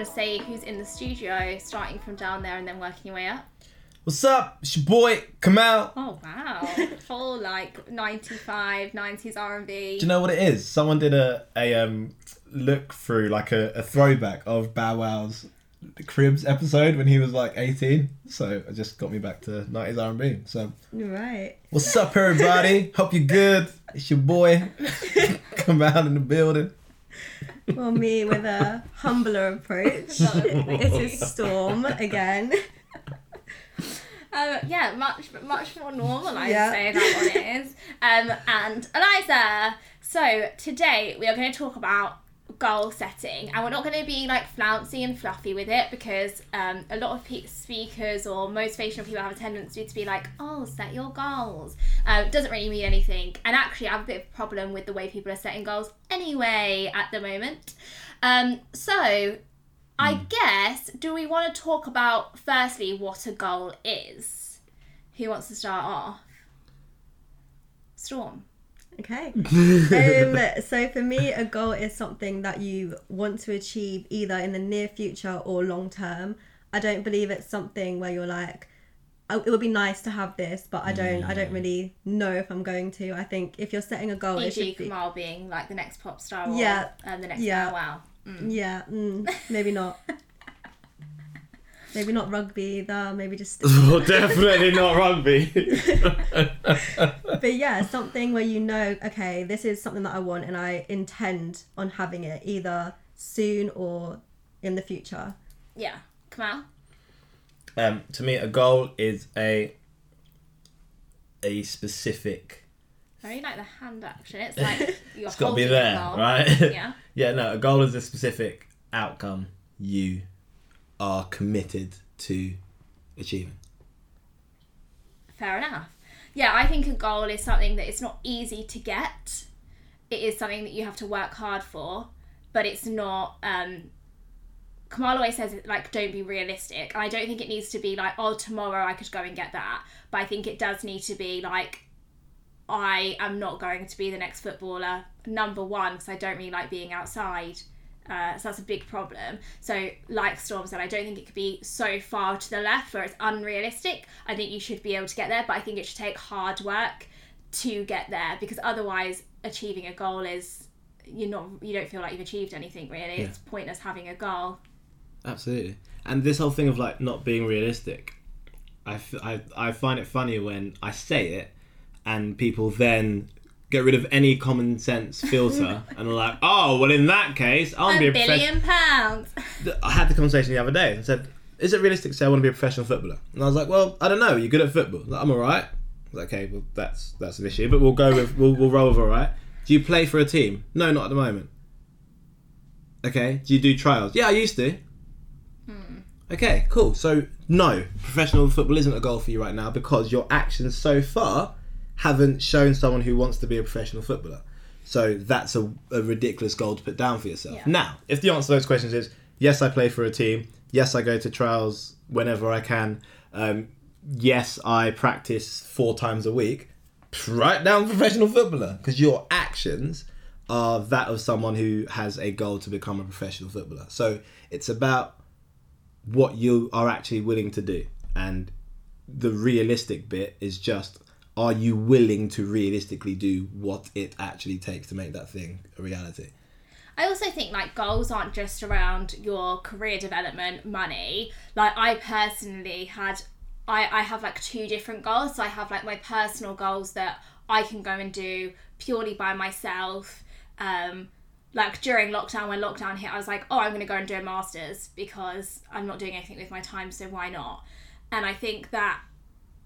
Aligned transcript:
want 0.00 0.08
to 0.08 0.14
say 0.14 0.38
who's 0.38 0.62
in 0.62 0.78
the 0.78 0.84
studio, 0.84 1.58
starting 1.58 1.98
from 1.98 2.14
down 2.14 2.42
there 2.42 2.56
and 2.56 2.66
then 2.66 2.80
working 2.80 3.00
your 3.04 3.16
way 3.16 3.28
up? 3.28 3.44
What's 4.04 4.24
up? 4.24 4.56
It's 4.62 4.74
your 4.74 4.86
boy 4.86 5.24
Kamal. 5.42 5.92
Oh 5.94 6.18
wow, 6.24 6.64
full 7.06 7.38
like 7.38 7.90
95, 7.90 8.92
90s 8.92 9.36
R&B. 9.36 9.98
Do 9.98 10.06
you 10.06 10.08
know 10.08 10.22
what 10.22 10.30
it 10.30 10.38
is? 10.38 10.66
Someone 10.66 10.98
did 10.98 11.12
a 11.12 11.44
a 11.54 11.74
um 11.74 12.14
look 12.50 12.94
through 12.94 13.28
like 13.28 13.52
a, 13.52 13.72
a 13.72 13.82
throwback 13.82 14.40
of 14.46 14.72
Bow 14.72 14.96
Wow's 14.96 15.44
Cribs 16.06 16.46
episode 16.46 16.96
when 16.96 17.06
he 17.06 17.18
was 17.18 17.34
like 17.34 17.52
18. 17.56 18.08
So 18.30 18.62
it 18.66 18.72
just 18.72 18.98
got 18.98 19.12
me 19.12 19.18
back 19.18 19.42
to 19.42 19.66
90s 19.70 20.02
R&B. 20.02 20.38
So 20.46 20.72
Right. 20.94 21.56
what's 21.68 21.94
up 21.94 22.16
everybody? 22.16 22.90
Hope 22.96 23.12
you're 23.12 23.24
good. 23.24 23.68
It's 23.94 24.08
your 24.10 24.18
boy 24.20 24.66
Kamal 25.56 26.06
in 26.06 26.14
the 26.14 26.20
building. 26.20 26.70
Well, 27.76 27.90
me 27.92 28.24
with 28.24 28.44
a 28.44 28.82
humbler 28.96 29.48
approach. 29.48 30.20
it 30.20 30.92
is 30.92 31.20
Storm 31.32 31.84
again. 31.84 32.52
Um, 34.32 34.58
yeah, 34.68 34.94
much 34.96 35.28
much 35.42 35.76
more 35.76 35.90
normal, 35.90 36.38
I'd 36.38 36.50
Yeah. 36.50 36.70
say 36.70 36.92
that 36.92 37.32
one 37.34 37.42
is. 37.44 37.74
Um, 38.00 38.32
and 38.46 38.88
Eliza. 38.94 39.74
So 40.00 40.48
today 40.56 41.16
we 41.18 41.26
are 41.26 41.34
going 41.34 41.50
to 41.50 41.58
talk 41.58 41.74
about 41.76 42.19
goal 42.60 42.92
setting, 42.92 43.50
and 43.50 43.64
we're 43.64 43.70
not 43.70 43.82
going 43.82 43.98
to 43.98 44.06
be 44.06 44.28
like 44.28 44.46
flouncy 44.54 45.02
and 45.02 45.18
fluffy 45.18 45.54
with 45.54 45.68
it 45.68 45.90
because 45.90 46.42
um, 46.52 46.84
a 46.90 46.98
lot 46.98 47.16
of 47.16 47.24
pe- 47.24 47.46
speakers 47.46 48.26
or 48.26 48.48
motivational 48.48 49.04
people 49.04 49.20
have 49.20 49.32
a 49.32 49.34
tendency 49.34 49.84
to 49.84 49.94
be 49.94 50.04
like, 50.04 50.28
"Oh, 50.38 50.64
set 50.64 50.94
your 50.94 51.10
goals." 51.10 51.76
Um, 52.06 52.26
it 52.26 52.32
doesn't 52.32 52.52
really 52.52 52.68
mean 52.68 52.84
anything, 52.84 53.34
and 53.44 53.56
actually, 53.56 53.88
I 53.88 53.92
have 53.92 54.02
a 54.02 54.06
bit 54.06 54.16
of 54.16 54.22
a 54.22 54.36
problem 54.36 54.72
with 54.72 54.86
the 54.86 54.92
way 54.92 55.08
people 55.08 55.32
are 55.32 55.36
setting 55.36 55.64
goals 55.64 55.90
anyway 56.10 56.92
at 56.94 57.10
the 57.10 57.20
moment. 57.20 57.74
Um, 58.22 58.60
so 58.72 59.38
I 59.98 60.14
guess, 60.28 60.90
do 60.98 61.12
we 61.12 61.26
want 61.26 61.54
to 61.54 61.60
talk 61.60 61.86
about 61.86 62.38
firstly 62.38 62.96
what 62.96 63.26
a 63.26 63.32
goal 63.32 63.74
is? 63.84 64.60
Who 65.16 65.28
wants 65.28 65.48
to 65.48 65.54
start 65.54 65.84
off? 65.84 66.20
Storm. 67.96 68.44
Okay. 69.00 69.32
Um, 70.00 70.62
so 70.62 70.88
for 70.88 71.02
me, 71.02 71.32
a 71.32 71.44
goal 71.44 71.72
is 71.72 71.94
something 71.94 72.42
that 72.42 72.60
you 72.60 72.96
want 73.08 73.40
to 73.40 73.52
achieve 73.52 74.06
either 74.10 74.36
in 74.36 74.52
the 74.52 74.58
near 74.58 74.88
future 74.88 75.40
or 75.44 75.64
long 75.64 75.90
term. 75.90 76.36
I 76.72 76.80
don't 76.80 77.02
believe 77.02 77.30
it's 77.30 77.48
something 77.48 77.98
where 78.00 78.12
you're 78.12 78.26
like, 78.26 78.68
oh, 79.28 79.42
it 79.44 79.50
would 79.50 79.60
be 79.60 79.68
nice 79.68 80.02
to 80.02 80.10
have 80.10 80.36
this, 80.36 80.66
but 80.70 80.84
I 80.84 80.92
don't. 80.92 81.24
I 81.24 81.34
don't 81.34 81.52
really 81.52 81.94
know 82.04 82.32
if 82.32 82.50
I'm 82.50 82.62
going 82.62 82.90
to. 82.92 83.12
I 83.12 83.24
think 83.24 83.54
if 83.58 83.72
you're 83.72 83.82
setting 83.82 84.10
a 84.10 84.16
goal, 84.16 84.38
it 84.38 84.52
should 84.52 84.76
be. 84.76 84.84
Kamal 84.84 85.12
being 85.12 85.48
like 85.48 85.68
the 85.68 85.74
next 85.74 86.02
pop 86.02 86.20
star 86.20 86.48
or 86.48 86.56
Yeah. 86.56 86.90
um, 87.04 87.20
the 87.20 87.28
next 87.28 87.40
Yeah. 87.40 87.70
Bow 87.70 87.74
Wow. 87.74 88.02
Yeah, 88.46 88.82
mm, 88.90 89.28
maybe 89.48 89.72
not. 89.72 89.98
maybe 91.94 92.12
not 92.12 92.30
rugby 92.30 92.62
either. 92.78 93.12
Maybe 93.14 93.36
just 93.36 93.62
well, 93.64 94.00
definitely 94.06 94.70
not 94.72 94.96
rugby. 94.96 95.50
but 97.40 97.54
yeah, 97.54 97.82
something 97.86 98.32
where 98.32 98.42
you 98.42 98.60
know, 98.60 98.96
okay, 99.04 99.44
this 99.44 99.64
is 99.64 99.80
something 99.82 100.02
that 100.04 100.14
I 100.14 100.18
want 100.18 100.44
and 100.44 100.56
I 100.56 100.86
intend 100.88 101.62
on 101.76 101.90
having 101.90 102.24
it 102.24 102.42
either 102.44 102.94
soon 103.14 103.70
or 103.70 104.20
in 104.62 104.74
the 104.74 104.82
future. 104.82 105.34
Yeah. 105.76 105.96
Kamal? 106.30 106.64
um, 107.76 108.02
to 108.12 108.22
me, 108.22 108.34
a 108.36 108.46
goal 108.46 108.90
is 108.98 109.28
a 109.36 109.74
a 111.42 111.62
specific. 111.62 112.64
Very 113.20 113.40
like 113.40 113.56
the 113.56 113.62
hand 113.62 114.04
action. 114.04 114.40
It's 114.40 114.56
like 114.58 114.78
you're 115.16 115.26
It's 115.26 115.36
got 115.36 115.50
to 115.50 115.54
be 115.56 115.62
holding 115.62 115.68
there, 115.70 115.96
goal. 115.96 116.16
right? 116.16 116.60
Yeah. 116.60 116.92
yeah, 117.14 117.32
no, 117.32 117.52
a 117.52 117.58
goal 117.58 117.82
is 117.82 117.94
a 117.94 118.00
specific 118.00 118.68
outcome 118.92 119.46
you 119.78 120.22
are 121.00 121.24
committed 121.24 121.96
to 122.18 122.52
achieving. 123.18 123.56
Fair 125.38 125.58
enough. 125.58 125.88
Yeah, 126.34 126.54
I 126.54 126.66
think 126.66 126.86
a 126.86 126.92
goal 126.92 127.24
is 127.24 127.42
something 127.42 127.76
that 127.76 127.88
it's 127.88 128.02
not 128.02 128.18
easy 128.22 128.62
to 128.64 128.78
get. 128.78 129.46
It 130.10 130.20
is 130.20 130.38
something 130.38 130.62
that 130.64 130.72
you 130.72 130.84
have 130.84 130.96
to 130.96 131.06
work 131.06 131.34
hard 131.34 131.62
for, 131.62 132.08
but 132.52 132.66
it's 132.66 132.86
not. 132.86 133.38
Um, 133.42 133.90
Kamal 134.90 135.16
always 135.16 135.36
says 135.36 135.54
like, 135.66 135.90
don't 135.92 136.12
be 136.12 136.22
realistic, 136.22 136.92
and 136.94 137.02
I 137.02 137.08
don't 137.08 137.26
think 137.26 137.40
it 137.40 137.48
needs 137.48 137.70
to 137.70 137.78
be 137.78 137.96
like, 137.96 138.12
oh, 138.18 138.34
tomorrow 138.34 138.84
I 138.84 138.92
could 138.92 139.10
go 139.10 139.20
and 139.20 139.34
get 139.34 139.52
that. 139.52 139.82
But 140.10 140.18
I 140.18 140.24
think 140.26 140.46
it 140.46 140.58
does 140.58 140.84
need 140.84 141.00
to 141.04 141.14
be 141.14 141.40
like, 141.40 141.84
I 142.68 143.16
am 143.18 143.38
not 143.38 143.58
going 143.58 143.86
to 143.86 143.98
be 143.98 144.10
the 144.10 144.18
next 144.18 144.40
footballer. 144.40 145.04
Number 145.26 145.64
one, 145.64 145.92
because 145.92 146.08
I 146.08 146.16
don't 146.16 146.36
really 146.36 146.50
like 146.50 146.70
being 146.70 146.92
outside. 146.92 147.60
Uh, 148.08 148.36
so 148.36 148.48
that's 148.48 148.58
a 148.58 148.62
big 148.62 148.86
problem. 148.88 149.38
So, 149.60 149.90
like 150.08 150.38
Storm 150.40 150.66
said, 150.66 150.80
I 150.80 150.86
don't 150.88 151.04
think 151.04 151.18
it 151.18 151.26
could 151.26 151.34
be 151.34 151.60
so 151.62 152.00
far 152.00 152.36
to 152.36 152.50
the 152.50 152.60
left 152.60 152.92
where 152.92 153.04
it's 153.04 153.14
unrealistic. 153.20 154.06
I 154.26 154.34
think 154.34 154.50
you 154.50 154.58
should 154.58 154.82
be 154.82 154.96
able 154.96 155.06
to 155.06 155.14
get 155.14 155.28
there, 155.28 155.44
but 155.46 155.56
I 155.56 155.60
think 155.60 155.78
it 155.78 155.86
should 155.86 155.98
take 155.98 156.18
hard 156.18 156.60
work 156.62 157.06
to 157.52 157.84
get 157.84 158.10
there 158.10 158.36
because 158.40 158.58
otherwise, 158.62 159.22
achieving 159.44 159.86
a 159.86 159.92
goal 159.92 160.20
is 160.20 160.66
you're 161.06 161.28
not 161.28 161.48
you 161.60 161.72
don't 161.72 161.88
feel 161.88 162.00
like 162.00 162.12
you've 162.12 162.20
achieved 162.20 162.54
anything 162.54 162.88
really. 162.88 163.18
Yeah. 163.18 163.24
It's 163.26 163.38
pointless 163.38 163.78
having 163.78 164.08
a 164.08 164.14
goal. 164.14 164.58
Absolutely. 165.24 165.76
And 166.04 166.22
this 166.22 166.38
whole 166.38 166.50
thing 166.50 166.68
of 166.68 166.78
like 166.78 167.00
not 167.00 167.24
being 167.24 167.46
realistic, 167.46 168.14
I, 168.86 168.94
f- 168.94 169.14
I, 169.22 169.40
I 169.56 169.72
find 169.72 170.00
it 170.00 170.06
funny 170.06 170.38
when 170.38 170.74
I 170.82 170.92
say 170.92 171.34
it 171.34 171.50
and 172.06 172.36
people 172.36 172.70
then 172.70 173.28
get 173.70 173.84
rid 173.84 173.94
of 173.94 174.06
any 174.10 174.36
common 174.36 174.78
sense 174.78 175.20
filter 175.30 175.82
and 175.96 176.08
are 176.08 176.12
like, 176.12 176.36
oh, 176.42 176.78
well, 176.78 176.90
in 176.90 177.06
that 177.06 177.36
case, 177.36 177.74
I'll 177.78 177.98
be 177.98 178.08
a 178.08 178.12
professional. 178.12 178.36
billion 178.38 178.60
pounds. 178.60 179.34
I 179.82 179.90
had 179.92 180.08
the 180.08 180.14
conversation 180.14 180.52
the 180.52 180.58
other 180.58 180.72
day 180.72 180.96
and 180.96 181.04
said, 181.04 181.28
is 181.58 181.72
it 181.72 181.80
realistic 181.80 182.12
to 182.12 182.16
say 182.18 182.26
I 182.26 182.28
want 182.28 182.40
to 182.40 182.42
be 182.42 182.48
a 182.48 182.52
professional 182.52 182.86
footballer? 182.86 183.18
And 183.34 183.42
I 183.42 183.46
was 183.46 183.54
like, 183.54 183.68
well, 183.68 183.96
I 184.00 184.08
don't 184.08 184.18
know. 184.18 184.36
You're 184.36 184.48
good 184.48 184.62
at 184.62 184.72
football. 184.72 185.02
Like, 185.06 185.22
I'm 185.22 185.30
all 185.30 185.38
right. 185.38 185.64
I 185.64 186.16
like, 186.16 186.26
okay, 186.26 186.48
well, 186.52 186.62
that's 186.74 187.12
that's 187.20 187.38
an 187.38 187.46
issue, 187.46 187.68
but 187.68 187.80
we'll 187.80 187.92
go 187.92 188.12
with 188.12 188.36
we'll, 188.36 188.56
we'll 188.56 188.70
roll 188.70 188.88
with 188.88 188.98
all 188.98 189.06
right. 189.06 189.28
Do 189.64 189.74
you 189.74 189.80
play 189.84 190.06
for 190.06 190.18
a 190.18 190.24
team? 190.24 190.64
No, 190.74 190.90
not 190.90 191.04
at 191.04 191.08
the 191.10 191.14
moment. 191.14 191.48
Okay. 193.04 193.40
Do 193.44 193.54
you 193.54 193.60
do 193.60 193.76
trials? 193.76 194.16
Yeah, 194.16 194.26
I 194.26 194.30
used 194.30 194.56
to. 194.56 194.76
Hmm. 195.66 195.98
Okay, 196.30 196.66
cool. 196.68 196.94
So 196.94 197.26
no, 197.48 197.84
professional 198.02 198.50
football 198.50 198.76
isn't 198.78 198.92
a 198.92 199.00
goal 199.00 199.20
for 199.20 199.30
you 199.30 199.40
right 199.40 199.54
now 199.54 199.70
because 199.70 200.10
your 200.10 200.26
actions 200.30 200.76
so 200.76 201.00
far 201.00 201.54
haven't 202.00 202.42
shown 202.42 202.74
someone 202.74 203.02
who 203.02 203.14
wants 203.14 203.36
to 203.36 203.46
be 203.46 203.58
a 203.58 203.62
professional 203.62 204.02
footballer. 204.02 204.40
So 204.84 205.18
that's 205.18 205.54
a, 205.54 205.70
a 205.92 206.00
ridiculous 206.00 206.54
goal 206.54 206.74
to 206.76 206.82
put 206.82 206.96
down 206.96 207.18
for 207.18 207.28
yourself. 207.28 207.56
Yeah. 207.56 207.62
Now, 207.66 207.98
if 208.08 208.22
the 208.22 208.30
answer 208.30 208.46
to 208.46 208.52
those 208.52 208.64
questions 208.64 208.94
is 208.94 209.10
yes, 209.38 209.60
I 209.60 209.68
play 209.68 209.90
for 209.90 210.04
a 210.04 210.10
team. 210.10 210.48
Yes, 210.70 210.94
I 210.94 211.02
go 211.02 211.18
to 211.18 211.28
trials 211.28 211.96
whenever 212.08 212.50
I 212.50 212.62
can. 212.62 213.02
Um, 213.34 213.68
yes, 214.02 214.58
I 214.64 214.92
practice 214.92 215.60
four 215.60 215.94
times 215.94 216.24
a 216.24 216.32
week. 216.32 216.70
Write 217.28 217.64
down 217.64 217.86
professional 217.86 218.28
footballer 218.28 218.78
because 218.78 218.98
your 218.98 219.26
actions 219.30 220.06
are 220.48 220.80
that 220.80 221.08
of 221.08 221.20
someone 221.20 221.54
who 221.54 221.84
has 221.90 222.18
a 222.18 222.30
goal 222.30 222.58
to 222.60 222.70
become 222.70 222.98
a 222.98 223.04
professional 223.04 223.50
footballer. 223.50 223.84
So 223.88 224.20
it's 224.48 224.70
about 224.70 225.16
what 226.06 226.38
you 226.38 226.70
are 226.72 226.88
actually 226.88 227.20
willing 227.20 227.50
to 227.50 227.60
do. 227.60 227.84
And 228.16 228.50
the 229.06 229.30
realistic 229.32 230.08
bit 230.08 230.38
is 230.40 230.58
just 230.58 230.98
are 231.36 231.52
you 231.52 231.76
willing 231.76 232.28
to 232.30 232.44
realistically 232.44 233.14
do 233.14 233.48
what 233.52 233.88
it 233.94 234.14
actually 234.18 234.58
takes 234.58 234.88
to 234.88 234.94
make 234.94 235.12
that 235.12 235.30
thing 235.30 235.60
a 235.78 235.82
reality? 235.82 236.30
I 236.98 237.06
also 237.06 237.30
think 237.30 237.52
like 237.52 237.74
goals 237.74 238.10
aren't 238.10 238.34
just 238.34 238.62
around 238.62 239.16
your 239.22 239.58
career 239.60 239.98
development, 239.98 240.66
money. 240.66 241.32
Like 241.56 241.72
I 241.76 241.94
personally 241.94 242.84
had 242.84 243.22
I, 243.66 243.88
I 243.90 244.02
have 244.02 244.22
like 244.22 244.42
two 244.42 244.66
different 244.66 245.02
goals. 245.02 245.36
So 245.36 245.42
I 245.42 245.46
have 245.46 245.70
like 245.70 245.84
my 245.84 245.96
personal 245.96 246.54
goals 246.54 246.92
that 246.92 247.22
I 247.48 247.62
can 247.62 247.82
go 247.82 247.92
and 247.92 248.12
do 248.12 248.52
purely 248.78 249.14
by 249.14 249.32
myself. 249.32 250.24
Um 250.58 251.08
like 251.54 251.80
during 251.80 252.12
lockdown 252.12 252.48
when 252.48 252.60
lockdown 252.60 252.96
hit, 252.96 253.12
I 253.12 253.16
was 253.16 253.28
like, 253.28 253.46
oh, 253.50 253.58
I'm 253.58 253.72
gonna 253.72 253.86
go 253.86 253.94
and 253.94 254.06
do 254.06 254.14
a 254.16 254.22
masters 254.22 254.90
because 254.94 255.62
I'm 255.72 255.86
not 255.86 255.98
doing 255.98 256.14
anything 256.14 256.36
with 256.36 256.50
my 256.50 256.60
time, 256.60 256.92
so 256.92 257.06
why 257.06 257.30
not? 257.30 257.64
And 258.12 258.26
I 258.26 258.34
think 258.34 258.70
that 258.70 259.00